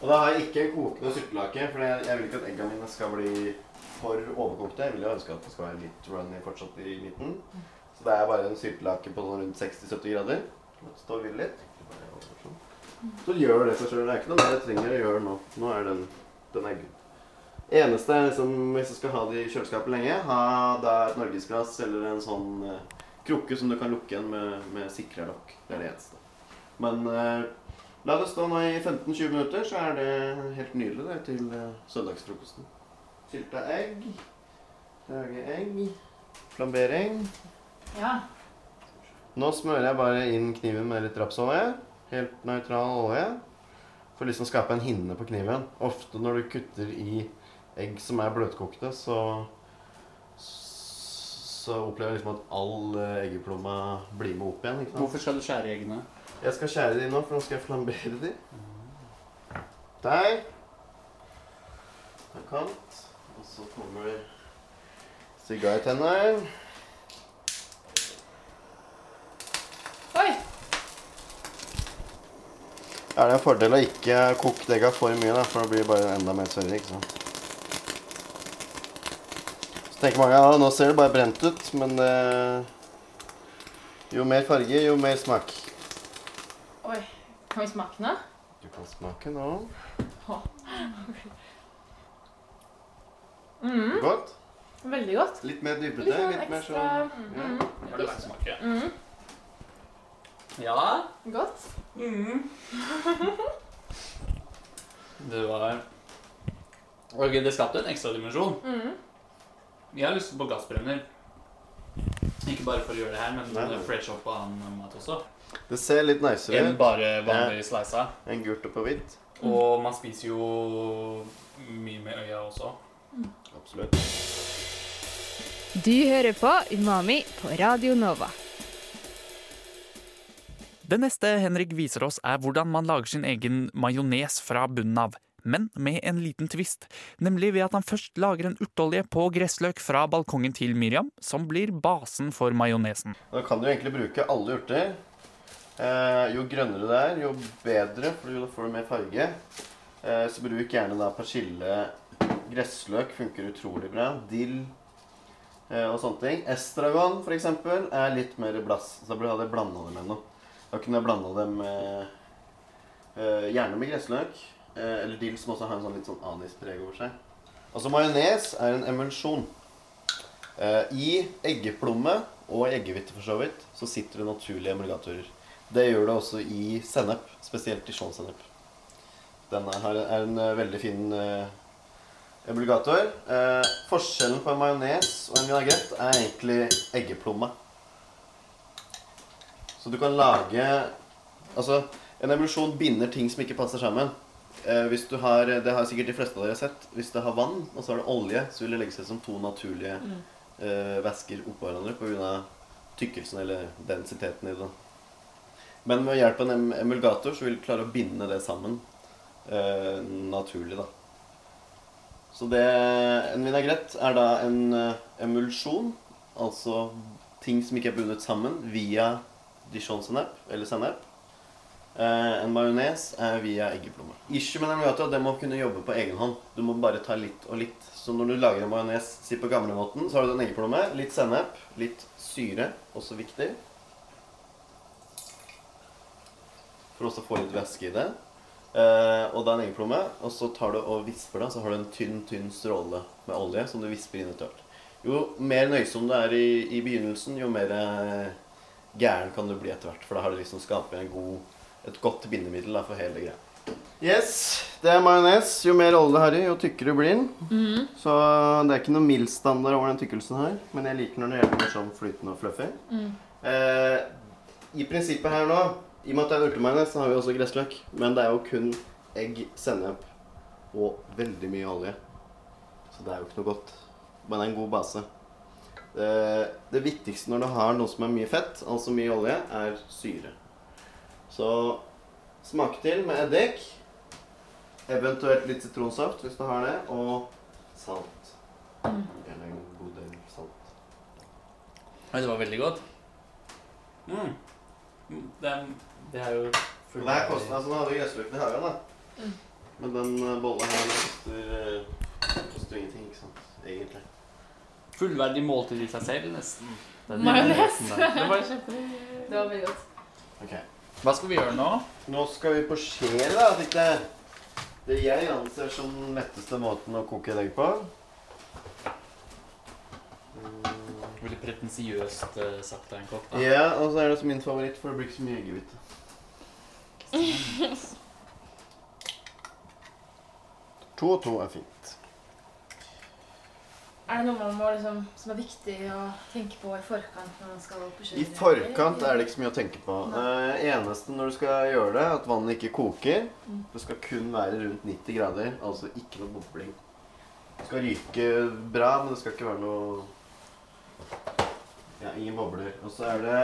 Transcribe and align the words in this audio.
Og 0.00 0.08
da 0.08 0.16
har 0.22 0.30
jeg 0.32 0.46
ikke 0.46 0.70
kokende 0.74 1.12
syltelake, 1.12 1.66
for 1.72 1.84
jeg 1.84 2.06
jeg 2.06 2.18
vil 2.18 2.24
ikke 2.30 2.38
at 2.40 2.48
eggene 2.48 2.70
mine 2.70 2.88
skal 2.88 3.10
bli 3.12 3.52
for 4.00 4.16
overkokte. 4.36 4.86
Jeg 4.86 4.92
vil 4.94 5.02
jo 5.04 5.12
ønske 5.12 5.34
at 5.34 5.44
det 5.44 5.52
skal 5.52 5.66
være 5.66 5.82
litt 5.82 6.08
runny 6.08 6.40
fortsatt 6.44 6.78
i 6.80 6.94
midten. 7.04 7.34
Så 8.00 8.06
det 8.06 8.14
er 8.16 8.28
bare 8.30 8.46
en 8.48 8.56
syltelake 8.56 9.10
på 9.12 9.22
sånn 9.26 9.42
rundt 9.42 9.58
60-70 9.60 10.14
grader. 10.14 10.38
Stå 11.02 11.18
og 11.18 11.26
litt. 11.36 11.66
Så 13.26 13.34
gjør 13.36 13.66
det 13.68 13.74
seg 13.76 13.90
sjøl. 13.90 14.06
Det 14.06 14.14
er 14.14 14.22
ikke 14.22 14.30
noe 14.32 14.40
mer 14.40 14.54
jeg 14.54 14.62
trenger 14.64 14.88
å 14.88 15.02
gjøre 15.02 15.20
nå. 15.26 15.34
Nå 15.60 15.74
er 15.74 15.84
den, 15.84 16.00
den 16.54 16.68
eggen. 16.70 16.88
Eneste 17.82 18.16
er 18.16 18.30
liksom, 18.30 18.54
hvis 18.74 18.94
du 18.94 18.96
skal 18.96 19.12
ha 19.14 19.26
det 19.28 19.44
i 19.44 19.50
kjøleskapet 19.52 19.92
lenge, 19.92 20.16
ha 20.30 20.40
da 20.80 20.94
et 21.10 21.20
norgesglass 21.20 21.76
eller 21.84 22.08
en 22.08 22.24
sånn 22.24 22.64
eh, 22.66 22.96
krukke 23.28 23.60
som 23.60 23.68
du 23.68 23.76
kan 23.78 23.92
lukke 23.92 24.16
igjen 24.16 24.32
med, 24.32 24.64
med 24.72 24.88
sikra 24.90 25.28
lokk. 25.28 25.52
Det 25.68 25.76
er 25.76 25.84
det 25.84 25.92
eneste. 25.92 26.18
Men 26.80 27.04
eh, 27.12 27.44
la 28.08 28.18
det 28.18 28.32
stå 28.32 28.48
nå 28.48 28.64
i 28.64 28.72
15-20 28.80 29.36
minutter, 29.36 29.68
så 29.68 29.84
er 29.84 30.00
det 30.00 30.10
helt 30.56 30.74
nydelig 30.80 31.06
det 31.12 31.20
til 31.28 31.52
eh, 31.60 31.70
søndagsfrokosten. 31.92 32.66
Sylta 33.30 33.62
egg, 33.76 34.08
lage 35.12 35.46
egg, 35.60 35.80
flambering. 36.56 37.22
Ja. 37.98 38.14
Nå 39.40 39.52
smører 39.54 39.90
jeg 39.90 39.98
bare 39.98 40.26
inn 40.34 40.50
kniven 40.56 40.88
med 40.90 41.04
litt 41.06 41.18
rapsolje. 41.18 41.74
Helt 42.10 42.44
nøytral 42.46 43.06
olje. 43.06 43.24
For 44.18 44.28
liksom 44.28 44.44
å 44.44 44.50
skape 44.50 44.74
en 44.76 44.84
hinne 44.84 45.16
på 45.16 45.26
kniven. 45.30 45.64
Ofte 45.80 46.20
når 46.20 46.40
du 46.40 46.50
kutter 46.56 46.90
i 46.92 47.22
egg 47.80 48.00
som 48.02 48.20
er 48.20 48.34
bløtkokte, 48.34 48.90
så 48.92 49.20
så 51.60 51.74
opplever 51.84 52.14
jeg 52.14 52.20
liksom 52.20 52.36
at 52.38 52.52
all 52.56 52.94
eh, 52.96 53.26
eggeplomma 53.26 53.74
blir 54.18 54.32
med 54.38 54.46
opp 54.48 54.64
igjen. 54.64 54.78
ikke 54.80 54.92
sant? 54.94 55.00
Hvorfor 55.02 55.22
skal 55.22 55.36
du 55.36 55.42
skjære 55.44 55.72
eggene? 55.74 55.98
Jeg 56.40 56.54
skal 56.56 56.70
skjære 56.72 56.96
de 56.96 57.08
nå, 57.12 57.20
for 57.20 57.36
nå 57.36 57.40
skal 57.44 57.56
jeg 57.58 57.64
flambere 57.66 58.12
de. 58.22 58.30
Der. 60.02 60.40
Ta 62.32 62.42
kant. 62.48 62.96
Og 63.36 63.44
så 63.44 63.66
kommer 63.74 64.08
sigartenner. 65.44 66.40
Oi! 70.20 70.30
Er 73.20 73.28
det 73.28 73.34
en 73.36 73.42
fordel 73.44 73.74
å 73.76 73.80
ikke 73.84 74.18
koke 74.40 74.64
degga 74.70 74.88
for 74.96 75.12
mye, 75.20 75.32
da, 75.36 75.42
for 75.44 75.60
da 75.60 75.68
blir 75.68 75.82
det 75.82 75.88
bare 75.90 76.14
enda 76.16 76.32
mer 76.36 76.48
sørre. 76.48 76.72
ikke 76.78 76.94
sant? 76.94 77.16
Så 79.90 79.98
tenker 80.00 80.22
mange 80.22 80.38
ja, 80.38 80.54
nå 80.62 80.70
ser 80.72 80.92
det 80.92 80.96
bare 80.96 81.12
brent 81.12 81.42
ut, 81.44 81.60
men 81.76 81.92
eh, 82.00 82.62
jo 84.16 84.24
mer 84.24 84.46
farge, 84.48 84.80
jo 84.86 84.96
mer 84.96 85.18
smak. 85.20 85.52
Oi. 86.88 86.96
Kan 87.50 87.64
vi 87.64 87.68
smake 87.74 88.00
nå? 88.06 88.14
Du 88.62 88.68
kan 88.72 88.86
smake 88.88 89.32
nå. 89.34 89.50
Mm, 93.60 93.98
Godt. 94.00 94.30
veldig 94.88 95.16
godt. 95.18 95.42
Litt 95.44 95.62
mer 95.66 95.76
Litt 95.82 95.96
dypete. 95.98 96.16
sånn 96.16 96.30
Litt 96.32 96.48
mer 96.48 96.62
sånn 96.64 96.78
ja. 96.80 97.08
mm, 97.10 97.58
Har 97.90 97.98
du 98.00 98.04
å 98.06 98.14
smake? 98.22 98.54
mm, 98.64 98.86
Ja. 100.62 101.02
Godt. 101.24 101.66
Det 105.30 105.46
var 105.46 105.80
Ok, 107.16 107.32
det 107.32 107.52
skapte 107.52 107.78
en 107.78 107.86
ekstra 107.90 108.12
dimensjon. 108.12 108.54
Mm. 108.64 108.90
Jeg 109.94 110.06
har 110.06 110.14
lyst 110.14 110.38
på 110.38 110.46
gassbrenner. 110.46 111.02
Ikke 112.48 112.64
bare 112.64 112.80
for 112.86 112.94
å 112.94 113.00
gjøre 113.00 113.12
det 113.12 113.20
her, 113.20 113.32
men 113.34 113.50
Nei, 113.52 113.78
fresh 113.86 114.12
opp 114.14 114.22
på 114.24 114.32
annen 114.32 114.78
mat 114.78 114.94
også. 114.96 115.18
Det 115.68 115.78
ser 115.82 116.04
litt 116.06 116.22
nicere 116.22 116.60
Enn 116.60 116.72
ut 116.72 116.78
bare 116.78 117.08
vanlig 117.26 117.64
sleisa. 117.66 118.06
En 118.30 118.44
gult 118.46 118.64
og 118.70 118.74
på 118.76 118.84
hvitt. 118.86 119.16
Og 119.42 119.82
man 119.82 119.94
spiser 119.96 120.30
jo 120.30 121.24
mye 121.68 121.98
med 122.04 122.14
øya 122.22 122.44
også. 122.44 122.70
Absolutt. 123.58 123.96
Du 125.84 125.96
hører 126.06 126.32
på 126.38 126.52
Umami 126.76 127.24
på 127.40 127.50
Radio 127.58 127.94
Nova. 127.98 128.30
Det 130.90 130.96
neste 130.98 131.28
Henrik 131.38 131.70
viser 131.78 132.02
oss, 132.02 132.16
er 132.26 132.40
hvordan 132.42 132.66
man 132.66 132.88
lager 132.88 133.06
sin 133.12 133.22
egen 133.22 133.68
majones 133.78 134.40
fra 134.42 134.64
bunnen 134.66 134.96
av. 134.98 135.12
Men 135.46 135.68
med 135.78 136.00
en 136.02 136.18
liten 136.18 136.48
tvist, 136.50 136.88
nemlig 137.22 137.52
ved 137.54 137.68
at 137.68 137.76
han 137.76 137.84
først 137.86 138.18
lager 138.18 138.48
en 138.48 138.56
urteolje 138.58 139.04
på 139.06 139.28
gressløk 139.36 139.78
fra 139.78 140.02
balkongen 140.10 140.56
til 140.56 140.74
Miriam, 140.74 141.12
som 141.22 141.44
blir 141.46 141.70
basen 141.70 142.32
for 142.34 142.56
majonesen. 142.58 143.14
Da 143.30 143.42
kan 143.46 143.62
du 143.62 143.68
egentlig 143.70 143.92
bruke 143.94 144.24
alle 144.34 144.56
urter. 144.58 144.90
Eh, 145.78 146.24
jo 146.34 146.42
grønnere 146.50 146.90
det 146.90 146.98
er, 147.04 147.22
jo 147.22 147.30
bedre, 147.62 148.10
for 148.18 148.40
da 148.40 148.50
får 148.56 148.66
du 148.66 148.74
mer 148.74 148.88
farge. 148.90 149.28
Eh, 150.02 150.26
så 150.26 150.42
bruk 150.42 150.74
gjerne 150.74 150.98
da 150.98 151.12
persille. 151.14 151.78
Gressløk 152.50 153.14
funker 153.14 153.52
utrolig 153.52 153.92
bra. 153.94 154.08
Dill 154.32 154.58
eh, 155.70 155.86
og 155.86 156.00
sånne 156.02 156.20
ting. 156.26 156.42
Estragon 156.50 157.22
eksempel, 157.38 157.86
er 157.94 158.18
litt 158.18 158.34
mer 158.42 158.58
blass, 158.66 158.96
så 159.04 159.14
da 159.14 159.20
burde 159.20 159.38
jeg 159.46 159.54
blanda 159.54 159.86
det 159.86 159.96
med 160.00 160.10
noe. 160.16 160.29
Da 160.70 160.78
kunne 160.78 161.00
jeg 161.00 161.06
blanda 161.06 161.30
det 161.34 161.46
med 161.50 162.06
eh, 163.18 163.46
Gjerne 163.50 163.78
med 163.78 163.90
gressløk. 163.90 164.42
Uh, 164.70 165.02
eller 165.02 165.16
dill 165.18 165.34
som 165.38 165.56
også 165.56 165.66
har 165.66 165.80
en 165.80 165.82
sånn 165.82 165.96
litt 165.96 166.06
sånn 166.06 166.20
anispreg 166.30 166.78
over 166.78 166.94
seg. 166.94 167.14
Altså 167.74 167.90
Majones 167.90 168.52
er 168.62 168.76
en 168.76 168.84
emulsjon. 168.92 169.42
Uh, 170.60 170.84
I 170.94 171.24
eggeplomme 171.50 172.20
og 172.46 172.68
eggehvite 172.68 173.16
for 173.16 173.26
så 173.26 173.34
vidt 173.40 173.64
så 173.74 173.88
sitter 173.90 174.22
det 174.22 174.28
naturlige 174.28 174.76
emulgatorer. 174.76 175.26
Det 175.74 175.88
gjør 175.88 176.06
det 176.06 176.14
også 176.14 176.42
i 176.42 176.78
sennep, 176.86 177.26
spesielt 177.42 177.82
dijon-sennep. 177.86 178.46
Denne 179.50 179.74
her 179.82 179.98
er 180.04 180.24
en 180.28 180.38
veldig 180.58 180.78
fin 180.82 181.12
emulgator. 182.50 183.08
Forskjellen 183.90 184.42
på 184.42 184.50
en 184.50 184.58
majones 184.58 185.12
og 185.30 185.38
en 185.38 185.46
vinagrett 185.46 185.94
er 185.94 186.18
egentlig 186.18 186.58
eggeplomme. 186.98 187.50
Så 189.80 189.90
du 189.90 189.98
kan 189.98 190.16
lage 190.16 190.64
Altså, 191.56 191.82
en 192.22 192.30
emulsjon 192.30 192.76
binder 192.78 193.08
ting 193.10 193.26
som 193.30 193.40
ikke 193.42 193.56
passer 193.58 193.80
sammen. 193.82 194.12
Eh, 194.64 194.84
hvis 194.86 195.08
du 195.10 195.16
har, 195.18 195.46
Det 195.46 195.72
har 195.72 195.84
sikkert 195.84 196.06
de 196.06 196.14
fleste 196.14 196.38
av 196.38 196.46
dere 196.46 196.58
sett. 196.58 196.86
Hvis 196.94 197.10
det 197.10 197.22
har 197.24 197.34
vann, 197.34 197.64
og 197.74 197.82
så 197.82 197.92
har 197.92 197.98
det 197.98 198.12
olje, 198.12 198.44
så 198.52 198.62
vil 198.62 198.76
det 198.76 198.78
legge 198.84 198.94
seg 198.94 199.08
som 199.08 199.18
to 199.24 199.38
naturlige 199.42 199.96
eh, 200.60 201.00
væsker 201.02 201.42
oppå 201.42 201.66
hverandre 201.66 201.96
pga. 201.98 202.42
tykkelsen 203.00 203.40
eller 203.40 203.68
densiteten 203.88 204.48
i 204.48 204.54
det. 204.54 204.68
Men 205.84 206.04
med 206.04 206.18
hjelp 206.18 206.40
av 206.40 206.50
en 206.50 206.72
emulgator 206.76 207.32
så 207.32 207.46
vil 207.46 207.56
du 207.56 207.62
klare 207.64 207.86
å 207.86 207.92
binde 207.92 208.26
det 208.28 208.42
sammen 208.44 208.78
eh, 209.48 210.02
naturlig, 210.04 210.76
da. 210.76 210.84
Så 212.36 212.46
det, 212.46 212.60
en 213.32 213.44
vinagrett 213.44 213.96
er 213.96 214.14
da 214.14 214.26
en 214.44 214.60
eh, 214.76 215.00
emulsjon, 215.24 215.94
altså 216.36 216.90
ting 217.40 217.62
som 217.64 217.80
ikke 217.80 217.94
er 217.94 217.96
bundet 217.96 218.22
sammen 218.22 218.60
via 218.70 219.14
dijon-sennep 219.72 220.50
eller 220.50 220.68
sennep. 220.68 221.06
Eh, 221.94 222.34
en 222.44 222.52
majones 222.54 223.06
er 223.18 223.40
via 223.44 223.70
eggeplomme. 223.74 224.14
Issue 224.30 224.62
med 224.62 224.70
den 224.70 224.84
er 224.84 224.92
at 224.92 225.02
det 225.12 225.22
må 225.22 225.34
kunne 225.40 225.58
jobbe 225.58 225.82
på 225.86 225.96
egen 225.96 226.18
hånd. 226.20 226.36
Du 226.56 226.62
må 226.66 226.76
bare 226.80 227.02
ta 227.04 227.16
litt 227.18 227.48
og 227.48 227.58
litt. 227.62 227.88
Så 227.94 228.14
når 228.16 228.30
du 228.30 228.36
lager 228.38 228.66
en 228.66 228.72
majones 228.72 229.08
si 229.24 229.38
på 229.40 229.50
gamlemåten, 229.50 230.06
så 230.08 230.20
har 230.20 230.28
du 230.28 230.36
en 230.36 230.44
eggeplomme, 230.46 230.84
litt 230.98 231.12
sennep, 231.14 231.58
litt 231.80 232.06
syre, 232.18 232.72
også 232.96 233.18
viktig. 233.18 233.50
for 237.00 237.08
også 237.08 237.22
å 237.24 237.28
få 237.30 237.38
litt 237.40 237.54
væske 237.56 237.88
i 237.88 237.94
det. 237.94 238.10
Eh, 238.76 239.26
og 239.32 239.46
da 239.46 239.56
en 239.56 239.62
eggeplomme, 239.64 240.02
og 240.20 240.32
så 240.34 240.50
tar 240.52 240.74
du 240.76 240.82
og 240.82 241.06
visper 241.06 241.40
det, 241.40 241.48
så 241.54 241.62
har 241.64 241.72
du 241.72 241.78
en 241.78 241.88
tynn, 241.94 242.20
tynn 242.28 242.50
stråle 242.52 243.00
med 243.24 243.36
olje 243.38 243.64
som 243.70 243.80
du 243.80 243.88
visper 243.88 244.20
inn 244.20 244.34
etter 244.34 244.50
hvert. 244.50 244.66
Jo 245.00 245.22
mer 245.40 245.70
nøysom 245.72 246.04
du 246.10 246.12
er 246.12 246.34
i, 246.36 246.48
i 246.76 246.82
begynnelsen, 246.84 247.38
jo 247.40 247.48
mer 247.50 247.72
eh, 247.72 248.28
gæren 248.98 249.30
kan 249.34 249.48
du 249.48 249.54
bli 249.60 249.70
etter 249.70 249.90
hvert. 249.92 250.04
For 250.08 250.16
da 250.18 250.24
har 250.24 250.34
du 250.34 250.40
liksom 250.40 250.60
skapet 250.62 250.98
en 251.00 251.10
god, 251.12 251.38
et 251.86 252.00
godt 252.02 252.26
bindemiddel 252.30 252.74
da, 252.74 252.82
for 252.86 252.98
hele 252.98 253.14
greia. 253.20 253.36
Yes, 254.02 254.30
det 254.82 254.88
er 254.90 255.02
majones. 255.04 255.50
Jo 255.66 255.74
mer 255.76 255.94
olje 255.94 256.14
det 256.16 256.20
har 256.24 256.36
i, 256.38 256.44
jo 256.46 256.56
tykkere 256.58 256.94
blir 256.96 257.10
den. 257.12 257.26
Så 258.00 258.14
det 258.66 258.72
er 258.74 258.80
ikke 258.80 258.94
noe 258.96 259.04
mild 259.04 259.28
standard 259.30 259.76
over 259.76 259.90
den 259.92 260.00
tykkelsen 260.00 260.38
her. 260.40 260.56
Men 260.72 260.88
jeg 260.88 260.98
liker 261.02 261.20
når 261.22 261.34
det 261.34 261.40
gjelder 261.42 261.60
mer 261.60 261.74
sånn 261.74 261.90
flytende 261.98 262.32
og 262.34 262.40
fluffy. 262.40 262.68
Eh, 263.44 263.98
I 264.80 264.86
prinsippet 264.88 265.32
her 265.34 265.46
nå, 265.50 265.60
i 266.06 266.14
og 266.14 266.16
med 266.16 266.24
at 266.24 266.32
det 266.32 266.38
er 266.38 266.46
urtemajones, 266.48 266.92
så 266.94 267.02
har 267.02 267.12
vi 267.12 267.18
også 267.20 267.36
gressløk. 267.36 267.76
Men 268.00 268.16
det 268.16 268.24
er 268.24 268.32
jo 268.32 268.42
kun 268.48 268.70
egg, 269.20 269.44
sennep 269.60 270.02
og 270.74 271.00
veldig 271.18 271.50
mye 271.52 271.68
olje. 271.68 271.94
Så 272.96 273.04
det 273.04 273.12
er 273.12 273.20
jo 273.20 273.28
ikke 273.28 273.42
noe 273.42 273.50
godt. 273.52 273.72
Men 274.26 274.38
det 274.38 274.44
er 274.46 274.50
en 274.50 274.58
god 274.62 274.72
base. 274.78 275.04
Det, 275.94 276.10
det 276.70 276.82
viktigste 276.84 277.32
når 277.32 277.42
du 277.42 277.46
har 277.56 277.74
noe 277.74 277.90
som 277.90 278.04
er 278.06 278.12
mye 278.14 278.28
fett, 278.30 278.62
altså 278.66 278.92
mye 278.94 279.10
olje, 279.14 279.36
er 279.58 279.76
syre. 279.90 280.30
Så 281.30 281.48
smak 282.46 282.78
til 282.82 283.02
med 283.06 283.24
eddik. 283.26 283.62
Eventuelt 284.90 285.46
litt 285.46 285.62
sitronsaft 285.62 286.22
hvis 286.24 286.38
du 286.38 286.44
har 286.48 286.64
det, 286.66 286.76
og 286.90 287.28
salt. 287.78 288.32
Gjerne 288.82 289.50
en 289.50 289.58
god 289.78 289.92
del 289.98 290.14
salt. 290.30 290.72
Oi, 292.10 292.20
det 292.20 292.28
var 292.30 292.40
veldig 292.40 292.58
godt. 292.58 292.80
Mm. 294.10 294.32
Mm, 295.10 295.26
Det, 295.42 295.52
det 296.12 296.20
er 296.22 296.34
jo 296.34 296.50
fullt 296.90 297.06
Det 297.06 297.14
er 297.14 297.28
kostnad 297.28 297.56
altså, 297.58 297.74
hadde 297.74 297.90
vi 297.90 297.98
gressløken 298.00 298.34
i 298.34 298.40
hagen, 298.40 298.62
da. 298.66 299.28
Men 299.80 299.94
den 299.94 300.16
eh, 300.26 300.40
bolla 300.42 300.66
her 300.70 300.88
koster, 300.90 301.52
eh, 301.60 302.42
koster 302.54 302.76
ingenting, 302.76 303.06
ikke 303.06 303.20
sant? 303.20 303.38
Egentlig. 303.66 304.02
Fullverdig 305.00 305.42
måltid 305.48 305.80
i 305.82 305.88
seg 305.90 306.06
selv, 306.06 306.30
nesten. 306.36 306.70
Majones. 307.10 307.80
Det 307.96 308.28
var 308.30 308.44
kjempe... 308.46 308.80
Det 309.30 309.36
var 309.36 309.48
veldig 309.50 309.66
godt. 309.66 309.82
Ok. 310.44 310.54
Hva 311.00 311.12
skal 311.16 311.30
vi 311.30 311.36
gjøre 311.38 311.54
nå? 311.56 311.68
Nå 312.12 312.24
skal 312.30 312.58
vi 312.58 312.66
på 312.68 312.76
skje, 312.78 313.10
da. 313.32 313.46
Fikk 313.58 313.72
det 313.78 313.90
det 314.90 314.96
jeg 315.04 315.28
anser 315.30 315.68
som 315.70 315.90
den 315.94 316.16
letteste 316.18 316.58
måten 316.58 316.96
å 316.98 317.04
koke 317.08 317.30
et 317.32 317.40
egg 317.44 317.50
på. 317.54 317.66
Veldig 321.20 321.38
pretensiøst 321.44 322.38
uh, 322.40 322.58
sagt 322.64 322.92
av 322.92 322.98
en 322.98 323.08
kokk. 323.10 323.26
da. 323.30 323.42
Ja, 323.44 323.64
og 323.78 323.92
så 323.92 324.00
er 324.00 324.08
det 324.08 324.16
også 324.16 324.28
min 324.30 324.42
favoritt, 324.44 324.76
for 324.80 324.90
det 324.90 324.96
blir 324.98 325.06
ikke 325.06 325.18
så 325.20 325.26
mye 325.28 325.40
eggehvite. 325.44 325.76
To 331.00 331.06
og 331.14 331.22
to 331.24 331.32
er 331.44 331.48
fint. 331.52 331.94
Er 334.10 334.24
det 334.24 334.26
noe 334.26 334.40
man 334.40 334.56
må, 334.58 334.68
liksom, 334.74 334.96
som 335.14 335.30
er 335.30 335.36
viktig 335.38 335.74
å 335.94 336.00
tenke 336.32 336.56
på 336.58 336.72
i 336.74 336.80
forkant 336.82 337.36
når 337.38 337.50
man 337.52 337.60
skal 337.62 337.84
på 337.94 338.06
I 338.18 338.24
forkant 338.34 339.04
er 339.06 339.14
det 339.14 339.22
ikke 339.22 339.34
så 339.36 339.42
mye 339.42 339.50
å 339.52 339.54
tenke 339.54 339.82
på. 339.84 339.98
Eh, 340.18 340.64
eneste 340.72 341.14
når 341.14 341.30
du 341.30 341.34
skal 341.36 341.70
gjøre 341.70 341.92
det, 341.94 342.02
er 342.02 342.14
at 342.16 342.26
vannet 342.26 342.56
ikke 342.56 342.72
koker. 342.74 343.28
Mm. 343.46 343.60
Det 343.70 343.82
skal 343.84 344.00
kun 344.02 344.32
være 344.34 344.58
rundt 344.64 344.86
90 344.88 345.18
grader, 345.20 345.52
altså 345.62 345.92
ikke 345.94 346.24
noe 346.24 346.34
bobling. 346.40 346.72
Det 347.60 347.68
skal 347.68 347.86
ryke 347.86 348.26
bra, 348.74 348.90
men 349.04 349.12
det 349.12 349.20
skal 349.20 349.36
ikke 349.36 349.50
være 349.52 349.62
noe 349.62 350.02
Ja, 352.00 352.10
ingen 352.16 352.34
bobler. 352.34 352.72
Og 352.82 352.90
så 352.90 353.12
er 353.12 353.22
det 353.22 353.40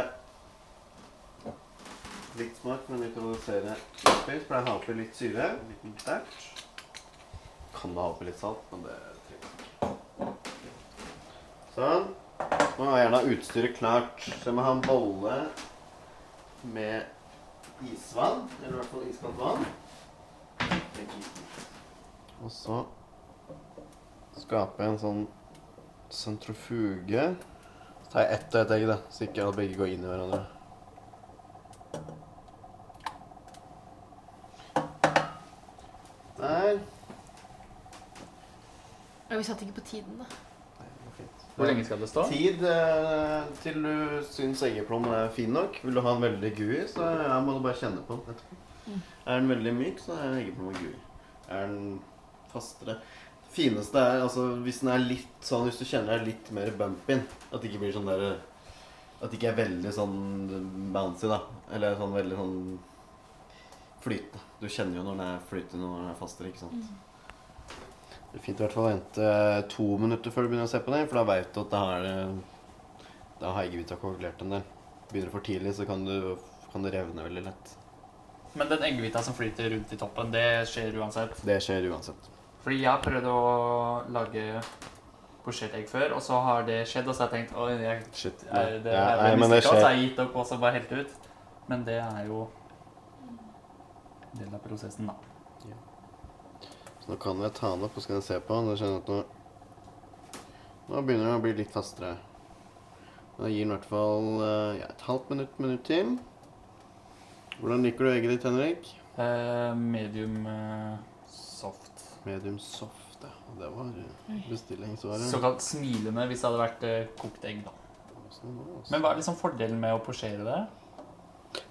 litt 2.41 2.59
smart, 2.59 2.89
men 2.91 3.05
nøytralisere 3.05 3.77
oppi. 3.77 4.41
For 4.49 4.57
jeg 4.57 4.67
har 4.67 4.73
oppi 4.75 4.97
litt 4.99 5.15
syre. 5.15 5.53
En 5.53 5.71
liten 5.71 5.95
stæsj. 6.03 6.49
Kan 7.77 7.95
ha 8.01 8.09
oppi 8.11 8.27
litt 8.27 8.41
salt, 8.41 8.67
men 8.73 8.89
det. 8.89 8.97
Sånn. 11.77 12.07
Nå 12.79 12.85
har 12.89 12.95
jeg 12.97 13.05
gjerne 13.05 13.35
utstyret 13.35 13.75
klart. 13.77 14.23
Så 14.25 14.49
jeg 14.49 14.57
må 14.57 14.65
ha 14.65 14.73
en 14.73 14.85
bolle 14.87 15.35
med 16.73 17.85
isvann. 17.85 18.47
Eller 18.63 18.75
i 18.75 18.79
hvert 18.79 18.93
fall 18.95 19.09
iskaldt 19.11 19.37
vann. 19.41 19.67
Og 22.41 22.53
så 22.53 22.79
skaper 24.41 24.85
jeg 24.85 24.95
en 24.95 25.01
sånn 25.03 25.23
sentrifuge. 26.13 27.29
Så 28.03 28.13
tar 28.13 28.25
jeg 28.25 28.39
ett 28.39 28.55
og 28.55 28.61
ett 28.61 28.75
egg, 28.77 28.87
da, 28.89 28.99
så 29.11 29.27
ikke 29.27 29.45
alle 29.45 29.57
begge 29.57 29.79
går 29.81 29.93
inn 29.93 30.05
i 30.05 30.11
hverandre. 30.11 30.43
Der. 36.37 36.81
Ja, 39.29 39.37
vi 39.37 39.45
satt 39.45 39.65
ikke 39.67 39.81
på 39.81 39.87
tiden, 39.91 40.21
da. 40.21 40.29
Nei, 40.79 40.89
det 40.93 41.09
var 41.09 41.17
fint. 41.19 41.46
Hvor 41.57 41.71
lenge 41.71 41.85
skal 41.89 42.01
det 42.03 42.11
stå? 42.11 42.27
Tid 42.29 42.65
eh, 42.69 43.47
til 43.63 43.79
du 43.85 44.23
syns 44.29 44.63
eggeplommen 44.67 45.15
er 45.17 45.31
fin 45.33 45.55
nok. 45.57 45.79
Vil 45.83 45.97
du 45.97 46.03
ha 46.05 46.13
den 46.15 46.27
veldig 46.27 46.51
gooey, 46.59 46.83
så 46.91 47.07
ja, 47.17 47.39
må 47.41 47.57
du 47.57 47.63
bare 47.65 47.81
kjenne 47.81 48.05
på 48.05 48.19
den 48.19 48.35
etterpå. 48.35 48.63
Er 49.27 49.41
den 49.41 49.49
veldig 49.51 49.73
myk, 49.75 50.03
så 50.03 50.19
er 50.21 50.37
eggeplommen 50.43 50.77
gooey. 50.77 50.99
Er 51.49 51.71
den 51.71 51.97
fastere 52.53 53.01
fineste 53.57 54.01
er 54.01 54.25
altså 54.25 54.49
hvis 54.65 54.83
den 54.83 54.93
er 54.93 55.01
litt 55.03 55.47
sånn 55.47 55.67
Hvis 55.69 55.81
du 55.81 55.87
kjenner 55.89 56.17
deg 56.17 56.31
litt 56.33 56.53
mer 56.57 56.75
bumpy. 56.77 57.19
At 57.51 57.63
det 57.63 57.71
ikke 57.71 57.85
blir 57.87 57.95
sånn 57.95 58.11
der 58.11 58.27
At 58.35 59.31
det 59.31 59.39
ikke 59.39 59.53
er 59.55 59.61
veldig 59.63 59.93
sånn 59.97 60.17
bouncy, 60.95 61.31
da. 61.31 61.41
Eller 61.73 61.97
sånn 61.97 62.15
veldig 62.17 62.37
sånn 62.37 62.57
flytende. 64.05 64.43
Du 64.61 64.69
kjenner 64.71 65.01
jo 65.01 65.07
når 65.07 65.17
den 65.17 65.27
er 65.27 65.47
flytende 65.49 65.87
og 65.87 65.95
når 65.95 66.03
den 66.03 66.11
er 66.13 66.19
fastere, 66.21 66.51
ikke 66.53 66.67
sant. 66.67 66.91
Det 68.37 68.43
er 68.43 68.45
fint 68.51 68.59
i 68.61 68.65
hvert 68.67 68.75
fall 68.77 68.85
å 68.85 68.89
vente 68.91 69.29
to 69.73 69.85
minutter 69.97 70.33
før 70.33 70.45
du 70.45 70.51
begynner 70.51 70.69
å 70.69 70.69
se 70.69 70.81
på 70.85 70.93
det, 70.93 71.07
for 71.09 71.17
da 71.17 71.23
veit 71.25 71.55
du 71.55 71.61
at 71.63 71.71
da 71.73 71.85
det 72.05 72.17
Da 73.41 73.53
har 73.57 73.65
eggehvita 73.65 73.97
koagulert 73.97 74.43
en 74.45 74.53
del. 74.53 74.67
Begynner 75.09 75.31
du 75.31 75.33
for 75.39 75.45
tidlig, 75.47 75.73
så 75.79 75.87
kan, 75.89 76.03
du, 76.05 76.37
kan 76.73 76.85
det 76.85 76.93
revne 76.93 77.25
veldig 77.25 77.45
lett. 77.47 77.73
Men 78.53 78.69
den 78.69 78.85
eggehvita 78.91 79.23
som 79.25 79.37
flyter 79.37 79.71
rundt 79.73 79.93
i 79.93 79.99
toppen, 80.01 80.29
det 80.35 80.45
skjer 80.69 80.97
uansett. 81.01 81.41
Det 81.49 81.57
skjer 81.65 81.89
uansett. 81.89 82.29
Fordi 82.65 82.83
jeg 82.83 82.91
har 82.91 83.01
prøvd 83.05 83.29
å 83.33 83.41
lage 84.13 84.45
posjert 85.47 85.77
egg 85.79 85.89
før, 85.89 86.17
og 86.19 86.25
så 86.25 86.41
har 86.45 86.69
det 86.69 86.83
skjedd, 86.91 87.09
og 87.09 87.17
så 87.17 87.25
har 87.25 87.33
jeg 87.33 87.47
tenkt 87.47 87.57
Oi, 87.57 87.71
jeg, 87.81 88.05
Shit. 88.21 88.45
er, 88.51 88.77
det 88.85 88.93
Ja, 88.93 89.07
er 89.15 89.23
nei, 89.23 89.31
men 89.41 89.49
det 89.49 89.63
mislykka, 89.63 89.81
så 89.81 89.87
har 89.87 89.97
jeg 89.97 90.11
gitt 90.11 90.23
opp 90.27 90.37
og 90.43 90.49
så 90.49 90.61
bare 90.61 90.77
helt 90.77 90.93
ut. 90.93 91.33
Men 91.73 91.89
det 91.89 91.97
er 92.03 92.29
jo 92.29 92.43
del 94.37 94.53
av 94.53 94.61
prosessen, 94.65 95.09
da. 95.09 95.26
Så 97.07 97.13
nå 97.13 97.17
kan 97.23 97.39
jeg 97.39 97.55
ta 97.55 97.69
den 97.71 97.87
opp 97.87 97.95
og 97.95 98.03
skal 98.03 98.17
jeg 98.19 98.27
se 98.27 98.37
på 98.43 98.55
den. 98.59 98.69
Da 98.73 98.79
kjenner 98.81 98.97
jeg 98.97 99.05
at 99.05 99.11
nå 99.15 99.25
Nå 100.87 101.03
begynner 101.03 101.29
den 101.29 101.39
å 101.39 101.43
bli 101.43 101.53
litt 101.59 101.71
fastere. 101.75 102.13
Da 103.37 103.49
gir 103.51 103.65
den 103.65 103.73
i 103.73 103.77
hvert 103.77 103.87
fall 103.91 104.29
eh, 104.43 104.81
ja, 104.81 104.89
et 104.91 105.05
halvt 105.07 105.31
minutt, 105.33 105.57
minutt 105.63 105.83
til. 105.87 106.13
Hvordan 107.61 107.87
liker 107.87 108.07
du 108.07 108.11
egget 108.11 108.35
ditt, 108.35 108.47
Henrik? 108.47 108.91
Eh, 109.23 109.73
medium 109.79 110.47
eh, 110.51 110.99
soft. 111.31 112.05
Medium 112.27 112.59
soft, 112.63 113.23
ja. 113.23 113.33
Det 113.59 113.71
var 113.75 113.91
bestillingsvaret. 114.51 115.27
Såkalt 115.31 115.63
smilende 115.63 116.27
hvis 116.31 116.43
det 116.43 116.51
hadde 116.51 116.63
vært 116.63 116.87
eh, 116.87 117.09
kokt 117.23 117.47
egg, 117.51 117.63
da. 117.67 117.75
Altså. 118.27 118.53
Men 118.91 119.03
hva 119.03 119.13
er 119.15 119.23
liksom 119.23 119.39
fordelen 119.39 119.83
med 119.83 119.95
å 119.95 120.03
posjere 120.07 120.47
det? 120.47 120.61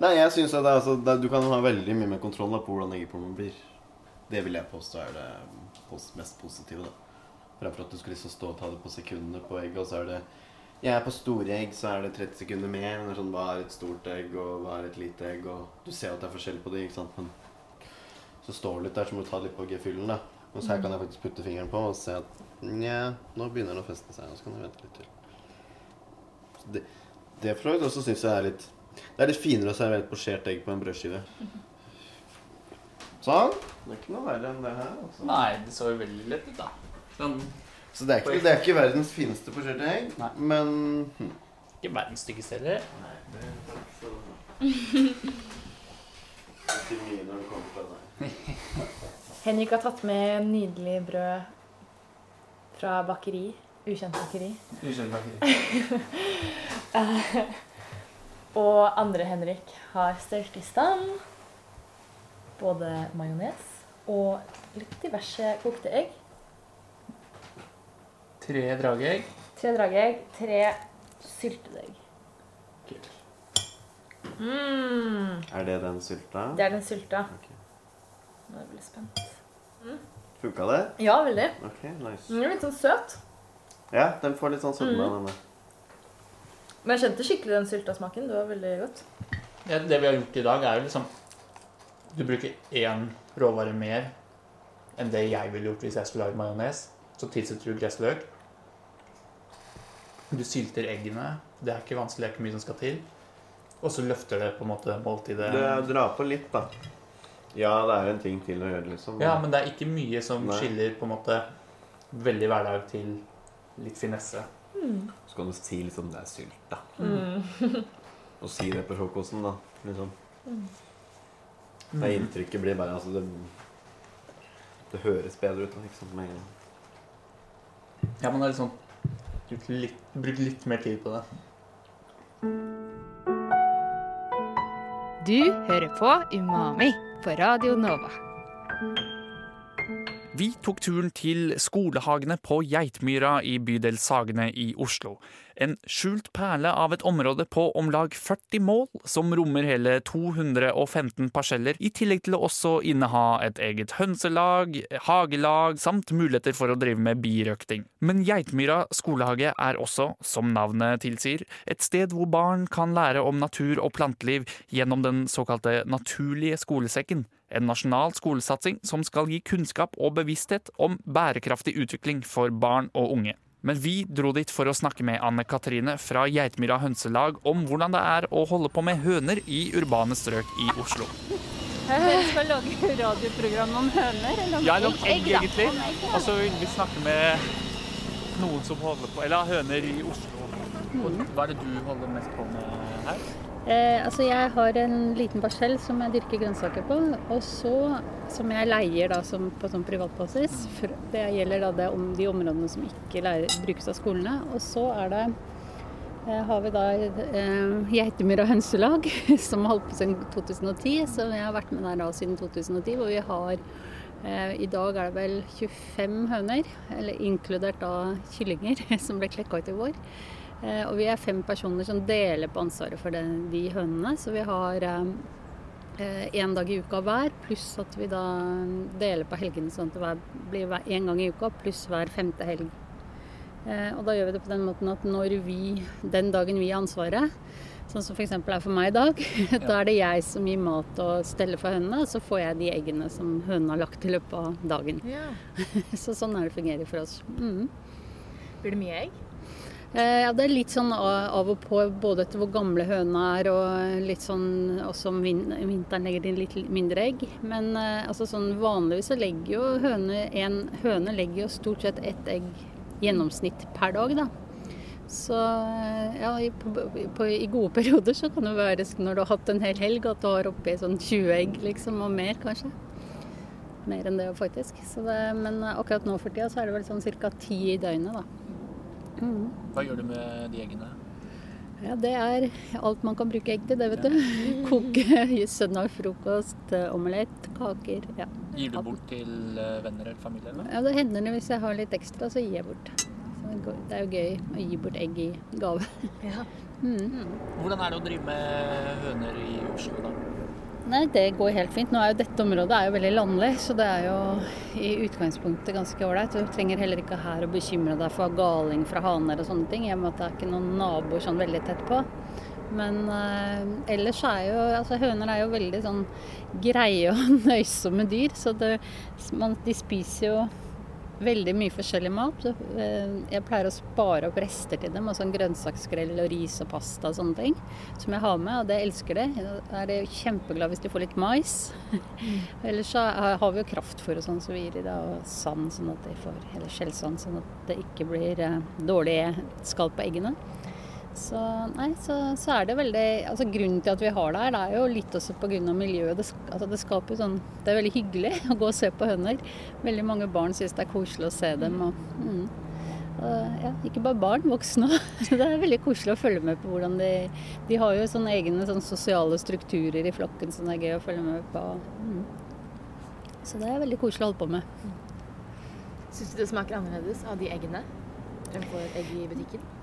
Nei, 0.03 0.15
jeg 0.15 0.31
synes 0.39 0.55
at 0.55 0.63
det, 0.63 0.71
er 0.71 0.81
altså, 0.81 0.99
det, 1.07 1.19
du 1.23 1.31
kan 1.31 1.47
ha 1.51 1.63
veldig 1.63 1.95
mye 1.99 2.15
mer 2.15 2.23
kontroll 2.23 2.55
da, 2.55 2.63
på 2.63 2.75
hvordan 2.75 2.95
eggeplommen 2.97 3.35
blir. 3.37 3.55
Det 4.29 4.41
vil 4.45 4.57
jeg 4.57 4.71
påstå 4.71 5.01
er 5.01 5.13
det 5.15 5.27
mest 6.17 6.39
positive. 6.41 6.83
da. 6.83 6.91
Fremfor 7.59 7.85
at 7.85 7.91
du 7.91 7.97
skulle 7.97 8.15
liksom 8.15 8.33
stå 8.33 8.49
og 8.51 8.59
ta 8.59 8.69
det 8.71 8.81
på 8.83 8.91
sekundene 8.91 9.41
på 9.47 9.59
egg, 9.61 9.77
og 9.77 9.87
så 9.87 10.01
er 10.01 10.11
det 10.11 10.21
Jeg 10.83 10.91
er 10.93 11.03
på 11.05 11.11
store 11.11 11.53
egg, 11.55 11.73
så 11.73 11.87
er 11.87 12.01
det 12.03 12.15
30 12.17 12.35
sekunder 12.35 12.67
mer. 12.67 12.97
Men 12.99 13.07
det 13.07 13.13
er 13.13 13.19
sånn, 13.21 13.31
hva 13.31 13.45
er 13.53 13.61
et 13.63 13.71
stort 13.71 14.07
egg, 14.11 14.35
og 14.35 14.65
hva 14.65 14.79
er 14.79 14.89
et 14.89 14.97
lite 14.99 15.25
egg? 15.29 15.45
Og 15.47 15.85
du 15.85 15.91
ser 15.91 16.11
at 16.13 16.19
det 16.19 16.27
er 16.27 16.33
forskjell 16.33 16.59
på 16.61 16.73
de, 16.73 16.83
ikke 16.83 16.97
sant? 16.97 17.15
Men 17.17 17.29
så 18.45 18.53
står 18.53 18.75
det 18.75 18.89
litt 18.89 18.99
der, 18.99 19.07
så 19.09 19.15
må 19.15 19.23
du 19.23 19.29
ta 19.29 19.39
litt 19.41 19.55
på 19.55 19.65
gefyllen, 19.71 20.11
da. 20.11 20.19
Mens 20.53 20.67
her 20.69 20.81
kan 20.83 20.91
jeg 20.91 21.01
faktisk 21.05 21.23
putte 21.23 21.45
fingeren 21.47 21.71
på 21.71 21.79
og 21.87 21.95
se 21.97 22.19
at 22.19 22.43
nja, 22.61 23.15
nå 23.39 23.47
begynner 23.49 23.79
det 23.79 23.85
å 23.85 23.87
feste 23.87 24.13
seg. 24.13 24.29
Og 24.29 24.37
så 24.37 24.45
kan 24.45 24.57
jeg 24.59 24.67
vente 24.67 24.83
litt 24.83 24.99
til. 24.99 25.09
Så 26.59 26.75
det, 26.75 26.83
det 27.41 27.55
for 27.55 27.71
så 27.71 27.89
også 27.89 28.05
syns 28.05 28.27
jeg 28.27 28.35
er 28.35 28.49
litt 28.51 28.69
det 28.95 29.23
er 29.23 29.31
litt 29.31 29.41
finere 29.41 29.73
å 29.73 29.75
servere 29.75 30.03
et 30.03 30.11
posjert 30.11 30.45
egg 30.47 30.61
på 30.63 30.71
en 30.71 30.81
brødskive. 30.81 31.21
Sånn. 33.25 33.49
Det 33.85 33.89
er 33.89 33.97
ikke 33.97 34.11
noe 34.13 34.25
verre 34.27 34.49
enn 34.51 34.61
det 34.61 34.71
her. 34.77 34.91
Altså. 35.01 35.23
Nei, 35.25 35.57
det 35.65 35.73
så 35.73 35.89
jo 35.89 35.97
veldig 35.97 36.25
lett 36.29 36.45
ut, 36.45 36.57
da. 36.59 36.67
Sånn, 37.15 37.39
Så 37.95 38.05
det 38.05 38.13
er, 38.13 38.19
ikke, 38.21 38.43
det 38.43 38.49
er 38.51 38.57
ikke 38.59 38.75
verdens 38.75 39.11
fineste 39.15 39.51
forskjellige 39.55 39.91
egg, 39.97 40.05
Nei. 40.19 40.31
men 40.51 40.67
hm. 41.17 41.31
ikke 41.79 41.91
verdens 41.95 42.21
styggeste 42.27 42.55
heller. 42.59 42.79
Nei, 43.01 43.15
det 43.33 43.39
er 43.47 43.51
takk 43.71 43.89
for. 44.01 44.13
Ikke 46.75 46.95
mye 47.01 47.23
når 47.25 47.35
det 47.41 47.47
kommer 47.49 47.69
fra 47.73 47.83
deg. 47.89 47.95
Henrik 49.45 49.69
har 49.73 49.81
tatt 49.85 49.99
med 50.05 50.27
nydelig 50.51 50.97
brød 51.09 51.39
fra 52.77 52.91
bakeri. 53.07 53.47
Ukjent 53.85 54.17
bakeri. 54.17 54.49
Unnskyld, 54.81 55.15
Og 58.65 58.99
andre 58.99 59.23
Henrik 59.27 59.73
har 59.93 60.15
stelt 60.21 60.57
i 60.57 60.61
stand 60.65 61.19
både 62.59 62.91
majones 63.17 63.71
og 64.07 64.39
litt 64.77 64.95
diverse 65.01 65.55
kokte 65.63 65.89
egg. 65.91 66.11
Tre 68.45 68.63
drageegg. 68.77 69.23
Tre 69.57 69.71
drageegg, 69.77 70.19
tre 70.37 70.59
syltede 71.25 71.81
egg. 71.87 72.01
Mm, 74.39 75.41
Er 75.53 75.63
det 75.65 75.81
den 75.81 76.01
sylta? 76.01 76.47
det 76.57 76.65
er 76.65 76.69
den 76.73 76.81
sylta. 76.83 77.23
Okay. 77.37 77.55
Nå 78.49 78.57
er 78.57 78.61
jeg 78.61 78.69
veldig 78.69 78.83
spent. 78.83 79.19
Funka 80.41 80.65
det? 80.69 80.79
Ja, 81.05 81.15
veldig. 81.23 81.45
Ok, 81.65 81.83
nice. 82.01 82.27
Den 82.33 82.43
er 82.43 82.49
litt 82.53 82.61
sånn 82.65 82.73
søt. 82.75 83.15
Ja, 83.93 84.09
den 84.21 84.35
får 84.37 84.51
litt 84.55 84.61
sånn 84.61 84.73
sødme, 84.75 85.05
Mhm. 85.07 85.25
denne. 85.25 85.33
Men 86.83 86.97
jeg 86.97 87.09
kjente 87.09 87.23
skikkelig 87.23 87.53
den 87.55 87.65
syltasmaken. 87.65 88.27
Det 88.27 88.35
var 88.35 88.45
veldig 88.45 88.79
godt. 88.81 89.03
Ja, 89.69 89.79
det 89.79 89.99
vi 90.01 90.05
har 90.07 90.13
gjort 90.13 90.35
i 90.37 90.41
dag, 90.43 90.63
er 90.63 90.75
jo 90.75 90.83
liksom 90.83 91.05
Du 92.15 92.23
bruker 92.23 92.53
én 92.71 93.09
råvare 93.35 93.73
mer 93.75 94.11
enn 94.97 95.11
det 95.11 95.25
jeg 95.27 95.51
ville 95.51 95.71
gjort 95.71 95.83
hvis 95.83 95.97
jeg 95.99 96.09
skulle 96.09 96.27
lage 96.29 96.39
majones. 96.39 96.85
Så 97.19 97.27
tilsetter 97.31 97.71
du 97.71 97.79
gressløk. 97.79 98.23
Du 100.31 100.43
sylter 100.43 100.87
eggene. 100.91 101.35
Det 101.59 101.73
er 101.73 101.83
ikke 101.83 101.99
vanskelig, 101.99 102.23
det 102.23 102.29
er 102.29 102.35
ikke 102.35 102.45
mye 102.47 102.55
som 102.55 102.63
skal 102.63 102.79
til. 102.79 102.99
Og 103.81 103.91
så 103.91 104.05
løfter 104.07 104.41
det 104.41 104.51
på 104.57 104.65
en 104.65 104.71
måte 104.71 104.95
måltidet. 105.03 105.51
Det 105.53 105.69
drar 105.91 106.15
på 106.17 106.25
litt, 106.27 106.47
da. 106.51 106.65
Ja, 107.55 107.75
det 107.87 107.99
er 107.99 108.11
en 108.11 108.23
ting 108.23 108.39
til 108.43 108.63
å 108.63 108.71
gjøre, 108.71 108.87
liksom. 108.91 109.19
Ja, 109.23 109.37
men 109.39 109.51
det 109.51 109.61
er 109.61 109.71
ikke 109.71 109.87
mye 109.87 110.23
som 110.23 110.47
Nei. 110.47 110.57
skiller 110.59 110.95
på 110.99 111.07
en 111.07 111.13
måte 111.13 111.39
veldig 112.25 112.49
hverdag 112.51 112.87
til 112.91 113.13
litt 113.83 113.99
finesse. 113.99 114.43
Så 115.27 115.35
kan 115.35 115.47
du 115.47 115.55
si 115.55 115.83
liksom 115.83 116.11
det 116.11 116.19
er 116.21 116.27
sylt, 116.29 116.65
da. 116.71 116.81
Mm. 116.99 117.85
Og 118.43 118.51
si 118.51 118.67
det 118.71 118.83
på 118.87 118.97
frokosten, 118.97 119.43
da. 119.45 119.55
Liksom. 119.87 120.11
Mm. 120.45 120.65
Det 121.91 122.15
inntrykket 122.15 122.61
blir 122.61 122.75
bare 122.75 122.95
altså 122.97 123.13
det, 123.13 123.23
det 124.91 124.99
høres 125.05 125.37
bedre 125.41 125.67
ut 125.67 125.75
da, 125.75 125.83
ikke 125.85 125.99
sant, 125.99 126.15
med 126.15 126.27
en 126.27 126.35
gang. 126.35 126.51
Ja, 128.21 128.31
man 128.31 128.41
har 128.41 128.51
liksom 128.51 128.71
brukt 129.49 129.69
litt, 129.69 129.97
brukt 130.13 130.39
litt 130.39 130.65
mer 130.65 130.81
tid 130.83 130.99
på 131.03 131.15
det. 131.15 131.23
Du 135.25 135.41
hører 135.69 135.89
på 135.97 136.11
Umami 136.37 136.91
på 137.23 137.33
Radio 137.39 137.75
Nova. 137.75 138.11
Vi 140.35 140.49
tok 140.61 140.81
turen 140.83 141.13
til 141.15 141.53
skolehagene 141.57 142.35
på 142.43 142.59
Geitmyra 142.67 143.37
i 143.39 143.55
bydel 143.57 143.95
Sagene 143.97 144.49
i 144.51 144.73
Oslo. 144.77 145.15
En 145.55 145.77
skjult 145.87 146.31
perle 146.35 146.67
av 146.67 146.93
et 146.93 147.03
område 147.07 147.45
på 147.47 147.69
om 147.79 147.87
lag 147.93 148.13
40 148.15 148.59
mål, 148.59 148.87
som 149.07 149.31
rommer 149.35 149.63
hele 149.63 149.97
215 150.03 151.29
parseller, 151.35 151.79
i 151.79 151.91
tillegg 151.95 152.25
til 152.25 152.35
å 152.35 152.41
også 152.49 152.73
inneha 152.83 153.39
et 153.45 153.61
eget 153.63 153.95
hønselag, 153.99 154.81
hagelag, 155.07 155.79
samt 155.79 156.11
muligheter 156.11 156.55
for 156.57 156.73
å 156.73 156.79
drive 156.79 156.99
med 156.99 157.23
birøkting. 157.23 157.85
Men 158.03 158.25
Geitmyra 158.27 158.83
skolehage 158.95 159.53
er 159.55 159.79
også, 159.79 160.11
som 160.19 160.51
navnet 160.55 161.05
tilsier, 161.05 161.45
et 161.71 161.85
sted 161.85 162.11
hvor 162.15 162.27
barn 162.27 162.67
kan 162.67 162.95
lære 162.97 163.23
om 163.23 163.39
natur 163.39 163.79
og 163.79 163.93
planteliv 163.95 164.49
gjennom 164.73 165.05
den 165.05 165.23
såkalte 165.31 165.83
naturlige 165.87 166.59
skolesekken. 166.65 167.23
En 167.55 167.69
nasjonal 167.69 168.11
skolesatsing 168.17 168.81
som 168.83 169.05
skal 169.05 169.29
gi 169.31 169.39
kunnskap 169.45 169.95
og 170.01 170.17
bevissthet 170.19 170.73
om 170.81 170.97
bærekraftig 171.05 171.77
utvikling 171.79 172.25
for 172.25 172.51
barn 172.51 172.91
og 172.97 173.13
unge. 173.15 173.35
Men 173.65 173.79
vi 173.81 173.95
dro 174.05 174.29
dit 174.37 174.51
for 174.53 174.69
å 174.69 174.73
snakke 174.77 175.01
med 175.07 175.17
Anne 175.25 175.41
Katrine 175.49 175.95
fra 175.97 176.27
Geitmyra 176.29 176.77
hønselag 176.83 177.39
om 177.49 177.63
hvordan 177.65 177.95
det 177.95 178.01
er 178.05 178.27
å 178.29 178.43
holde 178.45 178.69
på 178.69 178.83
med 178.85 179.01
høner 179.01 179.41
i 179.49 179.61
urbane 179.73 180.13
strøk 180.17 180.51
i 180.61 180.67
Oslo. 180.77 181.07
Vi 181.89 182.19
skal 182.29 182.47
lage 182.49 182.91
radioprogram 182.99 183.73
om 183.81 183.89
høner? 183.93 184.43
Eller 184.43 184.59
om 184.59 184.67
Ja, 184.67 184.77
eller 184.77 184.93
om 184.93 185.09
egg, 185.09 185.31
egentlig. 185.33 185.67
Og 186.11 186.21
så 186.21 186.37
vil 186.37 186.53
vi 186.61 186.69
snakke 186.75 187.01
med 187.05 187.49
noen 188.43 188.61
som 188.69 188.77
holder 188.85 189.09
på 189.15 189.25
Eller 189.25 189.49
høner 189.49 189.89
i 189.89 189.97
Oslo. 190.05 190.45
Hva 191.33 191.47
er 191.47 191.53
det 191.53 191.57
du 191.61 191.81
holder 191.89 192.13
mest 192.13 192.37
på 192.37 192.45
med 192.53 192.87
her? 193.09 193.27
Eh, 193.65 193.97
altså 194.05 194.27
jeg 194.27 194.49
har 194.53 194.77
en 194.77 195.15
liten 195.17 195.41
parsell 195.41 195.79
som 195.81 195.97
jeg 196.03 196.19
dyrker 196.19 196.43
grønnsaker 196.43 196.83
på, 196.85 196.99
og 197.33 197.39
så 197.41 197.95
som 198.29 198.51
jeg 198.53 198.69
leier 198.69 199.09
da 199.09 199.23
som, 199.25 199.47
på 199.57 199.69
sånn 199.71 199.85
privatbasis. 199.87 200.67
Det 201.13 201.23
gjelder 201.33 201.65
da 201.65 201.71
det 201.79 201.87
om 201.93 202.11
de 202.17 202.27
områdene 202.29 202.69
som 202.69 202.85
ikke 202.85 203.23
lærer, 203.25 203.49
brukes 203.65 203.89
av 203.89 203.97
skolene. 203.97 204.35
Og 204.53 204.61
så 204.61 204.85
er 204.93 205.09
det 205.15 205.23
eh, 205.31 206.43
har 206.51 206.61
vi 206.61 206.73
da 206.77 206.85
eh, 206.93 207.73
Geitemyra 207.95 208.45
hønselag, 208.51 209.09
som 209.47 209.65
har 209.65 209.75
holdt 209.75 209.89
på 209.89 209.97
siden 209.97 210.15
2010. 210.37 210.95
Så 211.15 211.29
jeg 211.33 211.45
har 211.47 211.57
vært 211.57 211.73
med 211.73 211.89
der 211.89 212.01
da 212.03 212.13
siden 212.13 212.37
2010, 212.37 213.01
hvor 213.01 213.09
vi 213.09 213.19
har 213.31 213.57
eh, 213.57 214.55
I 214.61 214.69
dag 214.77 214.93
er 214.93 215.09
det 215.09 215.17
vel 215.17 215.37
25 215.57 216.21
høner, 216.35 216.73
eller 216.99 217.27
inkludert 217.33 217.81
da 217.81 218.13
kyllinger, 218.37 218.85
som 219.09 219.17
ble 219.17 219.33
klekka 219.33 219.65
ut 219.65 219.73
i 219.73 219.79
vår. 219.81 220.01
Eh, 220.65 220.83
og 220.87 220.95
vi 220.97 221.07
er 221.11 221.21
fem 221.21 221.43
personer 221.45 221.85
som 221.87 222.01
deler 222.09 222.49
på 222.51 222.63
ansvaret 222.65 222.99
for 223.01 223.13
de 223.13 223.63
hønene. 223.75 224.15
Så 224.17 224.33
vi 224.35 224.43
har 224.45 224.87
én 225.95 226.55
dag 226.57 226.69
i 226.69 226.81
uka 226.83 226.99
hver, 227.05 227.31
pluss 227.45 227.77
at 227.79 227.93
vi 227.95 228.09
da 228.11 228.23
deler 228.99 229.23
på 229.29 229.37
helgene 229.39 229.71
sånn 229.71 229.93
at 229.95 230.17
det 230.19 230.49
blir 230.51 230.73
én 230.91 231.07
gang 231.07 231.21
i 231.23 231.29
uka 231.31 231.53
pluss 231.61 231.85
hver 231.87 232.11
femte 232.11 232.43
helg. 232.43 232.67
Eh, 233.65 233.91
og 233.97 234.03
da 234.05 234.13
gjør 234.13 234.29
vi 234.29 234.35
det 234.35 234.43
på 234.45 234.51
den 234.51 234.65
måten 234.67 234.91
at 234.91 235.05
når 235.07 235.39
vi, 235.45 235.59
den 236.03 236.29
dagen 236.33 236.59
vi 236.61 236.69
har 236.69 236.83
ansvaret, 236.83 237.33
sånn 237.89 238.03
som 238.05 238.17
f.eks. 238.17 238.35
er 238.37 238.61
for 238.61 238.73
meg 238.73 238.91
i 238.91 238.95
dag, 238.95 239.21
da 239.67 239.79
er 239.79 239.89
det 239.89 239.97
jeg 239.97 240.25
som 240.27 240.49
gir 240.49 240.61
mat 240.61 241.01
og 241.01 241.25
steller 241.25 241.61
for 241.61 241.73
hønene, 241.73 242.03
og 242.03 242.11
så 242.11 242.21
får 242.21 242.43
jeg 242.43 242.59
de 242.61 242.71
eggene 242.75 243.09
som 243.13 243.39
hønene 243.47 243.73
har 243.73 243.81
lagt 243.87 244.05
i 244.05 244.13
løpet 244.13 244.37
av 244.37 244.59
dagen. 244.75 245.01
Ja. 245.09 245.31
Så 246.03 246.13
sånn 246.17 246.37
er 246.37 246.47
det 246.47 246.57
fungerer 246.57 246.89
for 246.89 247.01
oss. 247.01 247.19
Mm. 247.39 247.65
Blir 248.61 248.75
det 248.75 248.81
mye 248.81 248.99
egg? 249.05 249.21
Eh, 249.95 250.21
Ja, 250.25 250.31
det 250.35 250.43
er 250.43 250.51
litt 250.51 250.73
sånn 250.73 250.89
av 250.91 251.47
og 251.47 251.61
på, 251.63 251.79
både 252.03 252.25
etter 252.25 252.41
hvor 252.41 252.49
gamle 252.51 252.83
høna 252.89 253.21
er, 253.37 253.47
og 253.47 254.01
litt 254.03 254.23
sånn 254.25 254.81
også 254.83 255.11
om 255.13 255.21
vinteren 255.23 256.07
legger 256.07 256.25
de 256.25 256.33
litt 256.41 256.55
mindre 256.67 257.05
egg. 257.11 257.23
Men 257.47 257.71
eh, 257.79 258.01
altså 258.03 258.27
sånn 258.27 258.57
vanligvis 258.59 259.13
så 259.13 259.19
legger 259.19 259.53
jo 259.53 259.67
høne 259.85 260.25
En 260.35 260.57
høne 260.83 261.13
legger 261.15 261.45
jo 261.45 261.51
stort 261.53 261.85
sett 261.85 262.01
ett 262.03 262.27
egg 262.27 262.43
gjennomsnitt 263.05 263.67
per 263.77 263.95
dag, 263.95 264.17
da. 264.19 264.27
Så 265.07 265.37
eh, 265.37 266.19
ja, 266.19 266.33
i, 266.43 266.49
på, 266.51 266.73
på, 267.15 267.27
i 267.31 267.47
gode 267.47 267.71
perioder 267.77 268.17
så 268.17 268.27
kan 268.33 268.49
det 268.49 268.55
være 268.57 268.87
når 268.99 269.15
du 269.15 269.23
har 269.23 269.31
hatt 269.31 269.53
en 269.53 269.63
hel 269.63 269.79
helg 269.79 270.09
at 270.11 270.19
du 270.25 270.27
har 270.27 270.49
oppi 270.49 270.75
sånn 270.81 270.97
20 270.99 271.35
egg, 271.37 271.59
liksom, 271.63 272.01
og 272.03 272.11
mer 272.11 272.35
kanskje. 272.41 272.73
Mer 273.87 274.09
enn 274.09 274.19
det 274.19 274.31
faktisk. 274.35 274.81
Det, 275.05 275.19
men 275.39 275.61
akkurat 275.71 276.09
nå 276.09 276.17
for 276.19 276.33
tida 276.33 276.49
så 276.51 276.63
er 276.63 276.67
det 276.67 276.81
vel 276.81 276.89
sånn 276.89 277.05
ca. 277.21 277.31
ti 277.39 277.61
i 277.77 277.79
døgnet, 277.79 278.17
da. 278.17 278.44
Mm. 279.21 279.49
Hva 279.75 279.83
gjør 279.85 280.01
du 280.01 280.07
med 280.09 280.51
de 280.53 280.61
eggene? 280.63 280.91
Ja, 281.83 281.95
det 281.99 282.11
er 282.15 282.45
alt 282.79 283.03
man 283.05 283.17
kan 283.19 283.29
bruke 283.29 283.51
egg 283.51 283.65
til, 283.67 283.79
det, 283.79 283.89
vet 283.93 284.05
du. 284.05 284.15
Koke 284.69 285.47
søndag 285.51 285.91
frokost, 285.93 286.75
omelett, 286.91 287.49
kaker. 287.57 288.07
Ja. 288.19 288.29
Gir 288.55 288.71
du 288.71 288.79
bort 288.85 289.03
til 289.11 289.59
eh, 289.59 289.81
venner 289.83 290.11
eller 290.11 290.21
familie? 290.23 290.53
Eller? 290.53 290.71
ja, 290.71 290.83
det 290.85 290.95
hender 290.95 291.27
det 291.27 291.35
hvis 291.35 291.51
jeg 291.51 291.63
har 291.65 291.75
litt 291.77 291.95
ekstra, 291.97 292.31
så 292.31 292.43
gir 292.43 292.61
jeg 292.61 292.69
bort. 292.69 292.93
Så 293.65 293.71
det 293.71 293.75
det 293.89 293.97
er 293.97 294.05
jo 294.05 294.09
gøy 294.11 294.55
å 294.55 294.69
gi 294.69 294.77
bort 294.83 294.97
egg 294.99 295.19
i 295.27 295.31
gave. 295.61 295.89
Ja. 296.25 296.45
Mm. 296.85 297.29
Hvordan 297.61 297.79
er 297.81 297.93
det 297.93 297.97
å 297.97 298.01
drive 298.03 298.25
med 298.27 298.97
høner 299.05 299.37
i 299.39 299.53
Oslo, 299.71 300.01
da? 300.03 300.09
Nei, 300.85 301.07
det 301.09 301.31
går 301.39 301.49
helt 301.49 301.71
fint. 301.73 301.89
Nå 301.89 301.97
er 301.97 302.11
jo 302.11 302.17
dette 302.19 302.43
området 302.43 302.75
er 302.77 302.87
jo 302.87 302.93
veldig 302.93 303.11
landlig, 303.15 303.47
så 303.57 303.73
det 303.73 303.85
er 303.89 304.03
jo 304.05 304.17
i 304.77 304.91
utgangspunktet 305.07 305.73
ganske 305.73 306.05
ålreit. 306.05 306.35
Du 306.37 306.51
trenger 306.53 306.77
heller 306.77 307.01
ikke 307.01 307.17
her 307.23 307.41
å 307.41 307.49
bekymre 307.49 307.95
deg 307.97 308.13
for 308.13 308.35
galing 308.37 308.83
fra 308.85 309.01
haner 309.01 309.41
og 309.41 309.47
sånne 309.49 309.65
ting, 309.71 309.87
i 309.87 309.95
og 309.95 310.03
med 310.03 310.11
at 310.11 310.19
det 310.19 310.27
er 310.27 310.35
ikke 310.35 310.51
noen 310.51 310.75
naboer 310.77 311.23
sånn 311.25 311.41
veldig 311.41 311.63
tett 311.65 311.81
på. 311.89 312.03
Men 312.77 313.01
eh, 313.15 313.63
ellers 313.95 314.21
er 314.29 314.43
jo 314.51 314.61
altså 314.75 314.99
høner 315.01 315.31
er 315.33 315.41
jo 315.41 315.49
veldig 315.55 315.81
sånn 315.87 316.03
greie 316.61 317.15
og 317.15 317.33
nøysomme 317.49 318.05
dyr, 318.11 318.37
så 318.37 318.53
det, 318.57 318.75
man, 319.33 319.57
de 319.65 319.73
spiser 319.77 320.29
jo 320.29 320.37
veldig 321.23 321.53
mye 321.55 321.71
forskjellig 321.73 322.11
mat. 322.11 322.45
Eh, 322.45 323.13
Jeg 323.31 323.43
pleier 323.47 323.69
å 323.69 323.73
spare 323.73 324.27
opp 324.29 324.39
rester 324.41 324.77
til 324.81 324.91
dem, 324.93 325.07
sånn 325.15 325.31
grønnsaksskrell 325.33 326.11
og 326.19 326.29
ris 326.31 326.57
og 326.61 326.69
pasta 326.73 327.09
og 327.11 327.15
sånne 327.19 327.35
ting, 327.35 327.55
som 327.97 328.13
jeg 328.15 328.21
har 328.25 328.37
med, 328.41 328.59
og 328.59 328.67
det 328.71 328.81
elsker 328.83 329.19
de. 329.21 329.27
Da 329.71 329.83
er 329.83 329.91
de 329.91 329.99
kjempeglade 330.05 330.73
hvis 330.73 330.83
de 330.83 330.91
får 330.91 331.05
litt 331.05 331.15
mais. 331.21 331.55
Ellers 332.63 332.91
så 332.91 333.05
har 333.39 333.51
vi 333.55 333.61
jo 333.63 333.69
kraftfôr 333.75 334.17
og 334.19 334.25
sånn, 334.27 334.41
så 334.43 334.53
vi 334.55 334.65
gir 334.65 334.77
de 334.79 334.85
det, 334.89 334.95
og 334.95 335.23
sand, 335.29 335.71
sånn 335.75 335.93
at 335.93 336.03
de 336.07 336.15
får, 336.25 336.37
eller 336.55 336.75
skjellsand, 336.75 337.21
sånn 337.23 337.39
at 337.41 337.55
det 337.69 337.79
ikke 337.85 338.09
blir 338.11 338.39
eh, 338.43 338.59
dårlig 338.85 339.19
skall 339.63 339.91
på 339.95 340.03
eggene. 340.07 340.35
Så, 341.15 341.39
nei, 341.77 341.93
så, 342.03 342.15
så 342.35 342.57
er 342.57 342.65
det 342.67 342.75
veldig 342.75 343.05
altså 343.31 343.45
Grunnen 343.47 343.79
til 343.83 343.93
at 343.93 344.01
vi 344.03 344.11
har 344.17 344.33
det 344.35 344.41
her, 344.41 344.51
det 344.51 344.63
er 344.65 344.73
jo 344.75 344.87
litt 344.91 345.15
også 345.15 345.35
pga. 345.39 345.61
miljøet. 345.71 346.19
Det, 346.19 346.25
altså 346.51 346.67
det 346.67 346.79
skaper 346.81 347.19
sånn 347.19 347.37
Det 347.63 347.71
er 347.71 347.79
veldig 347.79 347.93
hyggelig 347.95 348.33
å 348.51 348.57
gå 348.59 348.67
og 348.67 348.75
se 348.75 348.91
på 348.91 349.07
høner. 349.07 349.39
Veldig 349.85 350.05
mange 350.05 350.27
barn 350.31 350.55
syns 350.57 350.75
det 350.75 350.83
er 350.85 350.91
koselig 350.91 351.29
å 351.29 351.33
se 351.33 351.53
dem. 351.61 351.77
Og, 351.87 352.01
mm. 352.19 352.41
Og, 353.15 353.61
ja, 353.63 353.71
ikke 353.87 354.03
bare 354.03 354.19
barn, 354.19 354.47
voksne 354.51 354.89
òg. 354.91 355.05
Det 355.29 355.39
er 355.39 355.61
veldig 355.61 355.79
koselig 355.85 356.17
å 356.17 356.19
følge 356.19 356.43
med 356.43 356.59
på 356.59 356.73
hvordan 356.73 356.97
de 356.99 357.11
De 357.69 357.79
har 357.79 357.95
jo 357.95 358.09
sånne 358.11 358.33
egne 358.35 358.67
sånne 358.67 358.83
sosiale 358.83 359.39
strukturer 359.39 360.03
i 360.03 360.13
flokken 360.15 360.51
som 360.51 360.67
det 360.67 360.75
er 360.75 360.83
gøy 360.83 360.97
å 360.97 361.05
følge 361.05 361.23
med 361.23 361.47
på. 361.55 361.63
Mm. 362.03 362.19
Så 363.45 363.61
det 363.61 363.71
er 363.71 363.79
veldig 363.85 364.01
koselig 364.03 364.25
å 364.25 364.33
holde 364.33 364.41
på 364.41 364.51
med. 364.57 364.67
Syns 366.11 366.35
du 366.35 366.43
det 366.43 366.51
smaker 366.51 366.81
annerledes 366.81 367.23
av 367.29 367.39
de 367.39 367.47
eggene 367.55 367.85
enn 368.51 368.69
på 368.71 368.83
egg 368.91 369.15
i 369.15 369.25
butikken? 369.31 369.74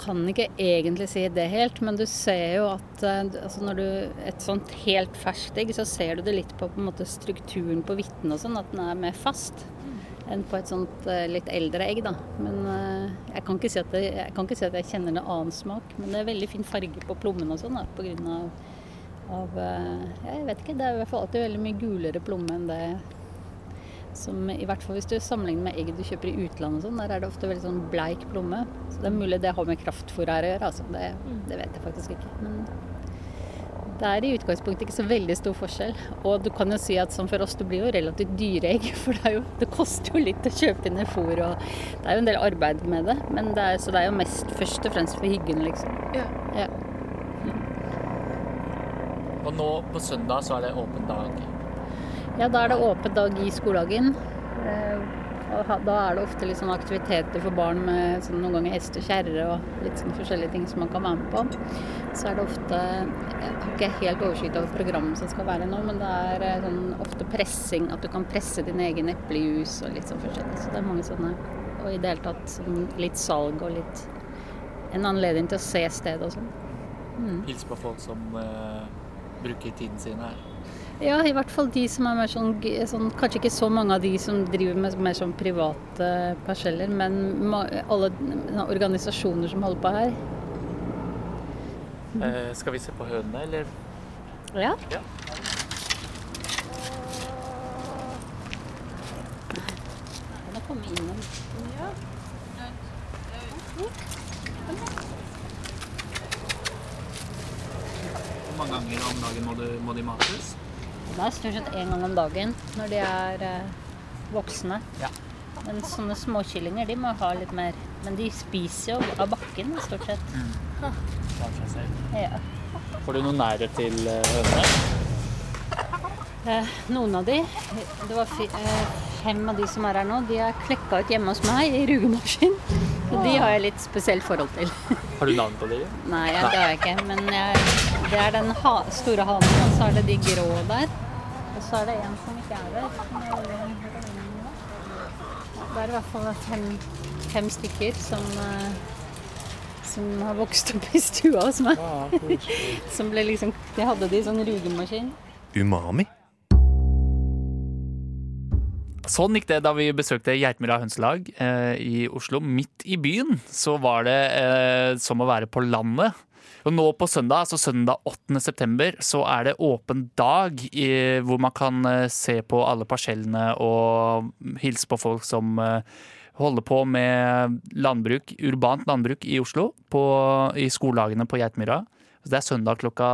Kan 0.00 0.20
ikke 0.30 0.48
egentlig 0.60 1.08
si 1.12 1.22
det 1.32 1.46
helt, 1.52 1.80
men 1.84 1.98
du 1.98 2.06
ser 2.08 2.56
jo 2.56 2.68
at 2.72 3.04
eh, 3.06 3.20
altså 3.42 3.64
når 3.64 3.80
du 3.80 3.86
Et 4.30 4.42
sånt 4.44 4.72
helt 4.84 5.18
ferskt 5.18 5.58
egg, 5.60 5.74
så 5.76 5.86
ser 5.88 6.18
du 6.18 6.24
det 6.26 6.36
litt 6.38 6.54
på, 6.58 6.70
på 6.72 6.86
måte, 6.86 7.06
strukturen 7.08 7.84
på 7.86 7.98
hvitten 7.98 8.32
og 8.32 8.40
sånn, 8.42 8.58
at 8.60 8.72
den 8.72 8.82
er 8.84 8.98
mer 8.98 9.16
fast 9.16 9.66
enn 10.30 10.44
på 10.46 10.60
et 10.60 10.70
sånt 10.70 11.06
eh, 11.10 11.26
litt 11.26 11.48
eldre 11.50 11.88
egg, 11.90 12.04
da. 12.06 12.14
Men 12.38 12.58
eh, 12.70 13.06
jeg 13.34 13.46
kan 13.46 13.58
ikke 13.58 13.72
si 13.72 13.80
at, 13.82 13.94
det, 13.94 14.02
jeg, 14.06 14.34
kan 14.36 14.46
ikke 14.46 14.58
si 14.60 14.68
at 14.68 14.76
jeg 14.78 14.90
kjenner 14.92 15.16
en 15.16 15.22
annen 15.24 15.54
smak, 15.54 15.96
men 15.98 16.12
det 16.12 16.20
er 16.20 16.28
veldig 16.30 16.50
fin 16.52 16.66
farge 16.66 17.06
på 17.06 17.16
plommen 17.22 17.50
og 17.50 17.58
sånn, 17.62 17.78
da, 17.80 17.86
grunn 17.98 18.28
av, 18.36 18.68
av 19.40 19.58
Jeg 19.60 20.44
vet 20.46 20.62
ikke, 20.62 20.76
det 20.78 20.86
er 20.86 20.94
i 20.94 21.00
hvert 21.02 21.10
fall 21.10 21.26
alltid 21.26 21.48
veldig 21.48 21.64
mye 21.66 21.80
gulere 21.82 22.22
plomme 22.24 22.54
enn 22.56 22.70
det 22.70 22.84
som 24.16 24.50
i 24.50 24.66
hvert 24.68 24.82
fall 24.84 24.98
hvis 24.98 25.08
du 25.10 25.16
sammenligner 25.22 25.68
med 25.68 25.80
egg 25.80 25.92
du 25.96 26.04
kjøper 26.06 26.30
i 26.30 26.46
utlandet, 26.46 26.84
sånn, 26.84 27.00
der 27.00 27.14
er 27.14 27.22
det 27.22 27.30
ofte 27.30 27.50
veldig 27.50 27.64
sånn 27.64 27.82
bleik 27.92 28.26
plomme. 28.32 28.64
Så 28.90 29.02
det 29.02 29.10
er 29.10 29.16
mulig 29.16 29.40
det 29.42 29.54
har 29.56 29.68
med 29.68 29.82
kraftfôr 29.82 30.30
her 30.30 30.46
å 30.46 30.54
gjøre. 30.54 30.70
Altså. 30.70 30.86
Det, 30.94 31.10
det, 31.50 31.58
vet 31.60 31.76
jeg 31.76 31.84
faktisk 31.84 32.16
ikke. 32.16 32.32
Men 32.42 32.62
det 34.00 34.08
er 34.08 34.24
i 34.24 34.32
utgangspunktet 34.38 34.86
ikke 34.86 34.96
så 34.96 35.06
veldig 35.08 35.36
stor 35.36 35.56
forskjell. 35.60 35.94
Og 36.24 36.44
du 36.44 36.50
kan 36.56 36.72
jo 36.72 36.78
si 36.80 36.96
at 37.00 37.14
som 37.14 37.28
for 37.30 37.44
oss, 37.44 37.56
det 37.60 37.68
blir 37.68 37.84
jo 37.84 37.94
relativt 37.96 38.36
dyre 38.40 38.74
egg. 38.74 38.90
For 39.02 39.16
det, 39.20 39.34
jo, 39.36 39.44
det 39.60 39.70
koster 39.74 40.16
jo 40.16 40.24
litt 40.24 40.48
å 40.48 40.54
kjøpe 40.60 40.88
inn 40.88 41.00
i 41.02 41.08
fôr, 41.08 41.34
og 41.44 41.66
det 42.00 42.06
er 42.06 42.16
jo 42.16 42.24
en 42.24 42.30
del 42.30 42.40
arbeid 42.40 42.84
med 42.88 43.10
det. 43.12 43.18
Men 43.30 43.52
det 43.56 43.66
er, 43.74 43.82
så 43.82 43.94
det 43.94 44.02
er 44.02 44.10
jo 44.10 44.16
mest 44.20 44.54
først 44.56 44.88
og 44.88 44.96
fremst 44.96 45.20
for 45.20 45.28
hyggen, 45.28 45.64
liksom. 45.68 46.00
Ja. 46.16 46.26
Ja. 46.56 46.70
Og 49.40 49.54
nå 49.56 49.70
på 49.92 50.02
søndag 50.04 50.44
så 50.46 50.58
er 50.58 50.68
det 50.68 50.76
åpen 50.78 51.08
dag. 51.08 51.59
Ja, 52.38 52.48
da 52.48 52.64
er 52.64 52.68
det 52.68 52.78
åpen 52.78 53.14
dag 53.14 53.38
i 53.38 53.50
skoledagen. 53.50 54.14
Eh, 54.66 55.00
Og 55.50 55.66
da 55.82 55.94
er 56.06 56.14
det 56.14 56.22
ofte 56.22 56.46
litt 56.46 56.60
sånn 56.60 56.70
aktiviteter 56.70 57.42
for 57.42 57.50
barn 57.50 57.80
med 57.82 58.22
sånn, 58.22 58.38
noen 58.38 58.52
ganger 58.54 58.76
hest 58.76 58.94
og 59.00 59.02
kjerre 59.02 59.46
og 59.50 59.82
litt 59.82 59.98
sånn 59.98 60.12
forskjellige 60.14 60.52
ting 60.52 60.66
som 60.70 60.78
man 60.84 60.92
kan 60.92 61.02
være 61.02 61.18
med 61.18 61.32
på. 61.32 61.42
Så 62.14 62.28
er 62.30 62.36
det 62.38 62.44
ofte 62.44 62.78
Jeg 62.78 63.48
har 63.48 63.72
ikke 63.72 63.88
helt 63.98 64.22
oversikt 64.22 64.58
over 64.60 64.70
programmet 64.76 65.18
som 65.18 65.32
skal 65.32 65.48
være 65.48 65.66
nå, 65.66 65.80
men 65.88 65.98
det 65.98 66.12
er 66.30 66.44
eh, 66.46 66.62
sånn 66.62 66.94
ofte 67.02 67.26
pressing. 67.34 67.90
At 67.90 68.06
du 68.06 68.08
kan 68.14 68.28
presse 68.30 68.62
din 68.62 68.78
egen 68.86 69.10
eplejus 69.10 69.80
og 69.82 69.96
litt 69.98 70.06
sånn 70.06 70.22
forskjellig. 70.22 70.62
Så 70.62 70.70
det 70.70 70.78
er 70.78 70.86
mange 70.86 71.02
sånne. 71.10 71.34
Og 71.80 71.90
i 71.90 71.98
det 71.98 72.12
hele 72.12 72.24
tatt 72.28 72.54
sånn, 72.54 72.86
litt 73.02 73.18
salg 73.18 73.62
og 73.62 73.74
litt 73.74 74.06
En 74.92 75.04
anledning 75.06 75.46
til 75.46 75.54
å 75.54 75.62
se 75.62 75.84
stedet 75.94 76.26
og 76.26 76.32
sånn. 76.34 76.48
Hils 77.46 77.62
på 77.64 77.76
folk 77.78 78.00
som 78.02 78.18
uh, 78.34 78.86
bruker 79.42 79.70
tiden 79.78 79.98
sin 80.02 80.18
her. 80.18 80.34
Ja, 81.00 81.16
i 81.24 81.32
hvert 81.32 81.48
fall 81.48 81.70
de 81.72 81.86
som 81.88 82.04
er 82.10 82.16
mer 82.18 82.28
sånn, 82.28 82.50
sånn 82.88 83.06
Kanskje 83.16 83.40
ikke 83.40 83.52
så 83.54 83.70
mange 83.72 83.96
av 83.96 84.02
de 84.04 84.10
som 84.20 84.42
driver 84.52 84.76
med 84.84 84.98
mer 85.00 85.16
sånn 85.16 85.32
private 85.32 86.08
parseller, 86.44 86.92
men 86.92 87.16
ma 87.48 87.62
alle 87.88 88.10
organisasjoner 88.66 89.48
som 89.48 89.64
holder 89.64 89.80
på 89.80 89.94
her. 89.96 90.12
Eh, 92.20 92.52
skal 92.58 92.76
vi 92.76 92.82
se 92.84 92.92
på 92.98 93.08
hønene, 93.08 93.46
eller? 93.46 93.64
Ja. 94.52 94.74
Ja. 94.92 95.00
Innom? 100.70 101.16
Hvor 108.46 108.56
mange 108.58 108.72
ganger 108.74 109.06
om 109.10 109.22
dagen 109.24 109.46
må, 109.48 109.54
du, 109.58 109.66
må 109.84 109.92
de 109.96 110.02
mates? 110.06 110.54
Er 111.20 111.34
stort 111.36 111.52
sett 111.58 111.74
én 111.76 111.90
gang 111.92 112.04
om 112.06 112.14
dagen 112.16 112.54
når 112.78 112.92
de 112.92 113.00
er 113.04 113.42
eh, 113.44 113.66
voksne. 114.32 114.80
Ja. 115.02 115.10
Men 115.66 115.82
sånne 115.84 116.16
småkyllinger 116.16 116.88
de 116.88 116.96
må 116.96 117.12
ha 117.20 117.32
litt 117.36 117.52
mer. 117.56 117.76
Men 118.06 118.16
de 118.16 118.30
spiser 118.32 118.94
jo 118.94 119.00
av 119.20 119.28
bakken 119.34 119.74
stort 119.84 120.06
sett. 120.08 120.32
Mm. 120.32 120.54
Ja. 122.16 122.30
Får 123.04 123.16
du 123.16 123.22
noe 123.24 123.36
nærhet 123.36 123.76
til 123.76 124.00
eh, 124.08 124.32
hønene? 124.34 124.98
Eh, 126.48 126.68
noen 126.88 127.18
av 127.18 127.26
de, 127.28 127.36
det 128.08 128.14
var 128.16 128.30
eh, 128.40 128.84
fem 129.20 129.42
av 129.52 129.58
de 129.60 129.66
som 129.68 129.84
er 129.84 129.98
her 130.00 130.06
nå, 130.08 130.22
de 130.30 130.38
er 130.40 130.56
klekka 130.64 131.02
ut 131.02 131.12
hjemme 131.12 131.34
hos 131.34 131.42
meg 131.44 131.76
i 131.76 131.82
rugemaskin. 131.90 132.56
Så 133.10 133.20
de 133.26 133.34
har 133.42 133.52
jeg 133.56 133.64
litt 133.66 133.82
spesielt 133.82 134.24
forhold 134.24 134.48
til. 134.56 134.72
Har 135.20 135.28
du 135.28 135.34
navn 135.36 135.56
på 135.60 135.68
de? 135.68 135.82
Nei, 136.08 136.26
det 136.32 136.40
har 136.40 136.54
jeg 136.70 136.78
ikke. 136.78 136.94
Men 137.10 137.26
jeg, 137.28 137.64
det 138.08 138.20
er 138.22 138.32
den 138.38 138.54
ha, 138.62 138.74
store 138.94 139.26
hanen, 139.28 139.56
og 139.66 139.74
så 139.76 139.90
er 139.90 139.98
det 139.98 140.06
de 140.08 140.16
grå 140.30 140.46
der. 140.70 140.88
Så 141.70 141.78
er 141.78 141.84
det 141.86 141.96
en 142.02 142.16
som 142.24 142.38
ikke 142.40 142.56
er 142.58 142.70
der. 142.74 142.82
er- 142.82 142.90
Det 145.70 145.78
er 145.78 145.86
i 145.86 145.94
hvert 145.94 146.08
fall 146.12 146.34
fem, 146.34 146.64
fem 147.30 147.48
stykker 147.50 147.94
som, 147.94 148.24
eh, 148.42 148.72
som 149.86 150.08
har 150.22 150.34
vokst 150.34 150.74
opp 150.74 150.88
i 150.94 150.98
stua 150.98 151.44
hos 151.46 151.60
meg. 151.60 151.78
Som 152.96 153.10
ble 153.10 153.22
liksom 153.24 153.52
De 153.76 153.82
hadde 153.86 154.08
de 154.10 154.18
i 154.18 154.22
sånn 154.26 154.42
rugemaskin. 154.46 155.12
Umami. 155.54 156.06
Sånn 159.10 159.34
gikk 159.34 159.46
det 159.50 159.62
da 159.64 159.72
vi 159.74 159.88
besøkte 159.96 160.34
Geitmyra 160.38 160.76
hønselag 160.82 161.30
eh, 161.40 161.74
i 161.82 162.08
Oslo. 162.08 162.38
Midt 162.40 162.84
i 162.86 162.96
byen 163.00 163.40
så 163.50 163.78
var 163.82 164.04
det 164.06 164.18
eh, 164.38 164.96
som 165.02 165.22
å 165.22 165.26
være 165.30 165.46
på 165.50 165.62
landet. 165.66 166.14
Og 166.66 166.74
nå 166.76 166.86
på 166.98 167.08
søndag, 167.08 167.46
altså 167.46 167.58
søndag 167.60 168.02
8. 168.08 168.40
september, 168.44 168.96
så 169.00 169.22
er 169.28 169.48
det 169.48 169.58
åpen 169.64 170.08
dag 170.18 170.60
i, 170.70 170.90
hvor 171.24 171.40
man 171.40 171.54
kan 171.56 171.84
eh, 171.88 172.08
se 172.12 172.40
på 172.44 172.60
alle 172.66 172.88
parsellene 172.88 173.54
og 173.64 174.32
hilse 174.60 174.88
på 174.90 174.98
folk 175.00 175.24
som 175.24 175.56
eh, 175.62 176.00
holder 176.40 176.64
på 176.66 176.82
med 176.88 177.60
landbruk, 177.76 178.34
urbant 178.44 178.84
landbruk 178.88 179.24
i 179.24 179.40
Oslo, 179.40 179.70
på, 179.92 180.02
i 180.56 180.68
skolehagene 180.72 181.28
på 181.28 181.40
Geitmyra. 181.40 181.82
Så 182.20 182.34
Det 182.34 182.40
er 182.40 182.48
søndag 182.50 182.82
klokka 182.82 183.10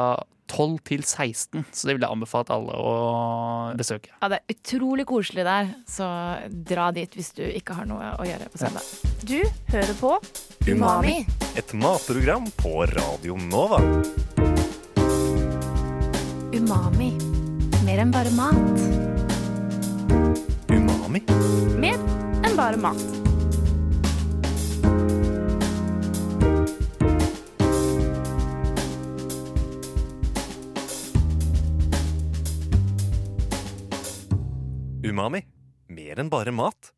12 0.51 0.79
til 0.87 1.03
16, 1.03 1.65
så 1.73 1.89
det 1.89 1.97
vil 1.97 2.05
jeg 2.07 2.11
anbefale 2.11 2.55
alle 2.55 2.75
å 2.79 2.93
besøke. 3.79 4.13
Ja, 4.21 4.31
det 4.31 4.39
er 4.41 4.55
utrolig 4.55 5.07
koselig 5.07 5.47
der, 5.47 5.73
så 5.91 6.07
dra 6.51 6.91
dit 6.95 7.19
hvis 7.19 7.33
du 7.39 7.43
ikke 7.47 7.79
har 7.79 7.89
noe 7.91 8.15
å 8.19 8.27
gjøre 8.27 8.51
på 8.53 8.63
søndag. 8.63 8.87
Du 9.27 9.41
hører 9.73 9.99
på 9.99 10.15
Umami. 10.69 11.27
Et 11.57 11.73
matprogram 11.73 12.51
på 12.57 12.87
Radio 12.87 13.37
Nova. 13.37 13.79
Umami. 16.53 17.13
Mer 17.85 18.03
enn 18.03 18.11
bare 18.11 18.33
mat. 18.35 18.81
Umami. 20.67 21.23
Mer 21.79 22.03
enn 22.43 22.59
bare 22.59 22.83
mat. 22.83 22.99
Umami. 35.07 35.47
Mer 35.87 36.19
enn 36.19 36.35
bare 36.35 36.51
mat. 36.51 36.96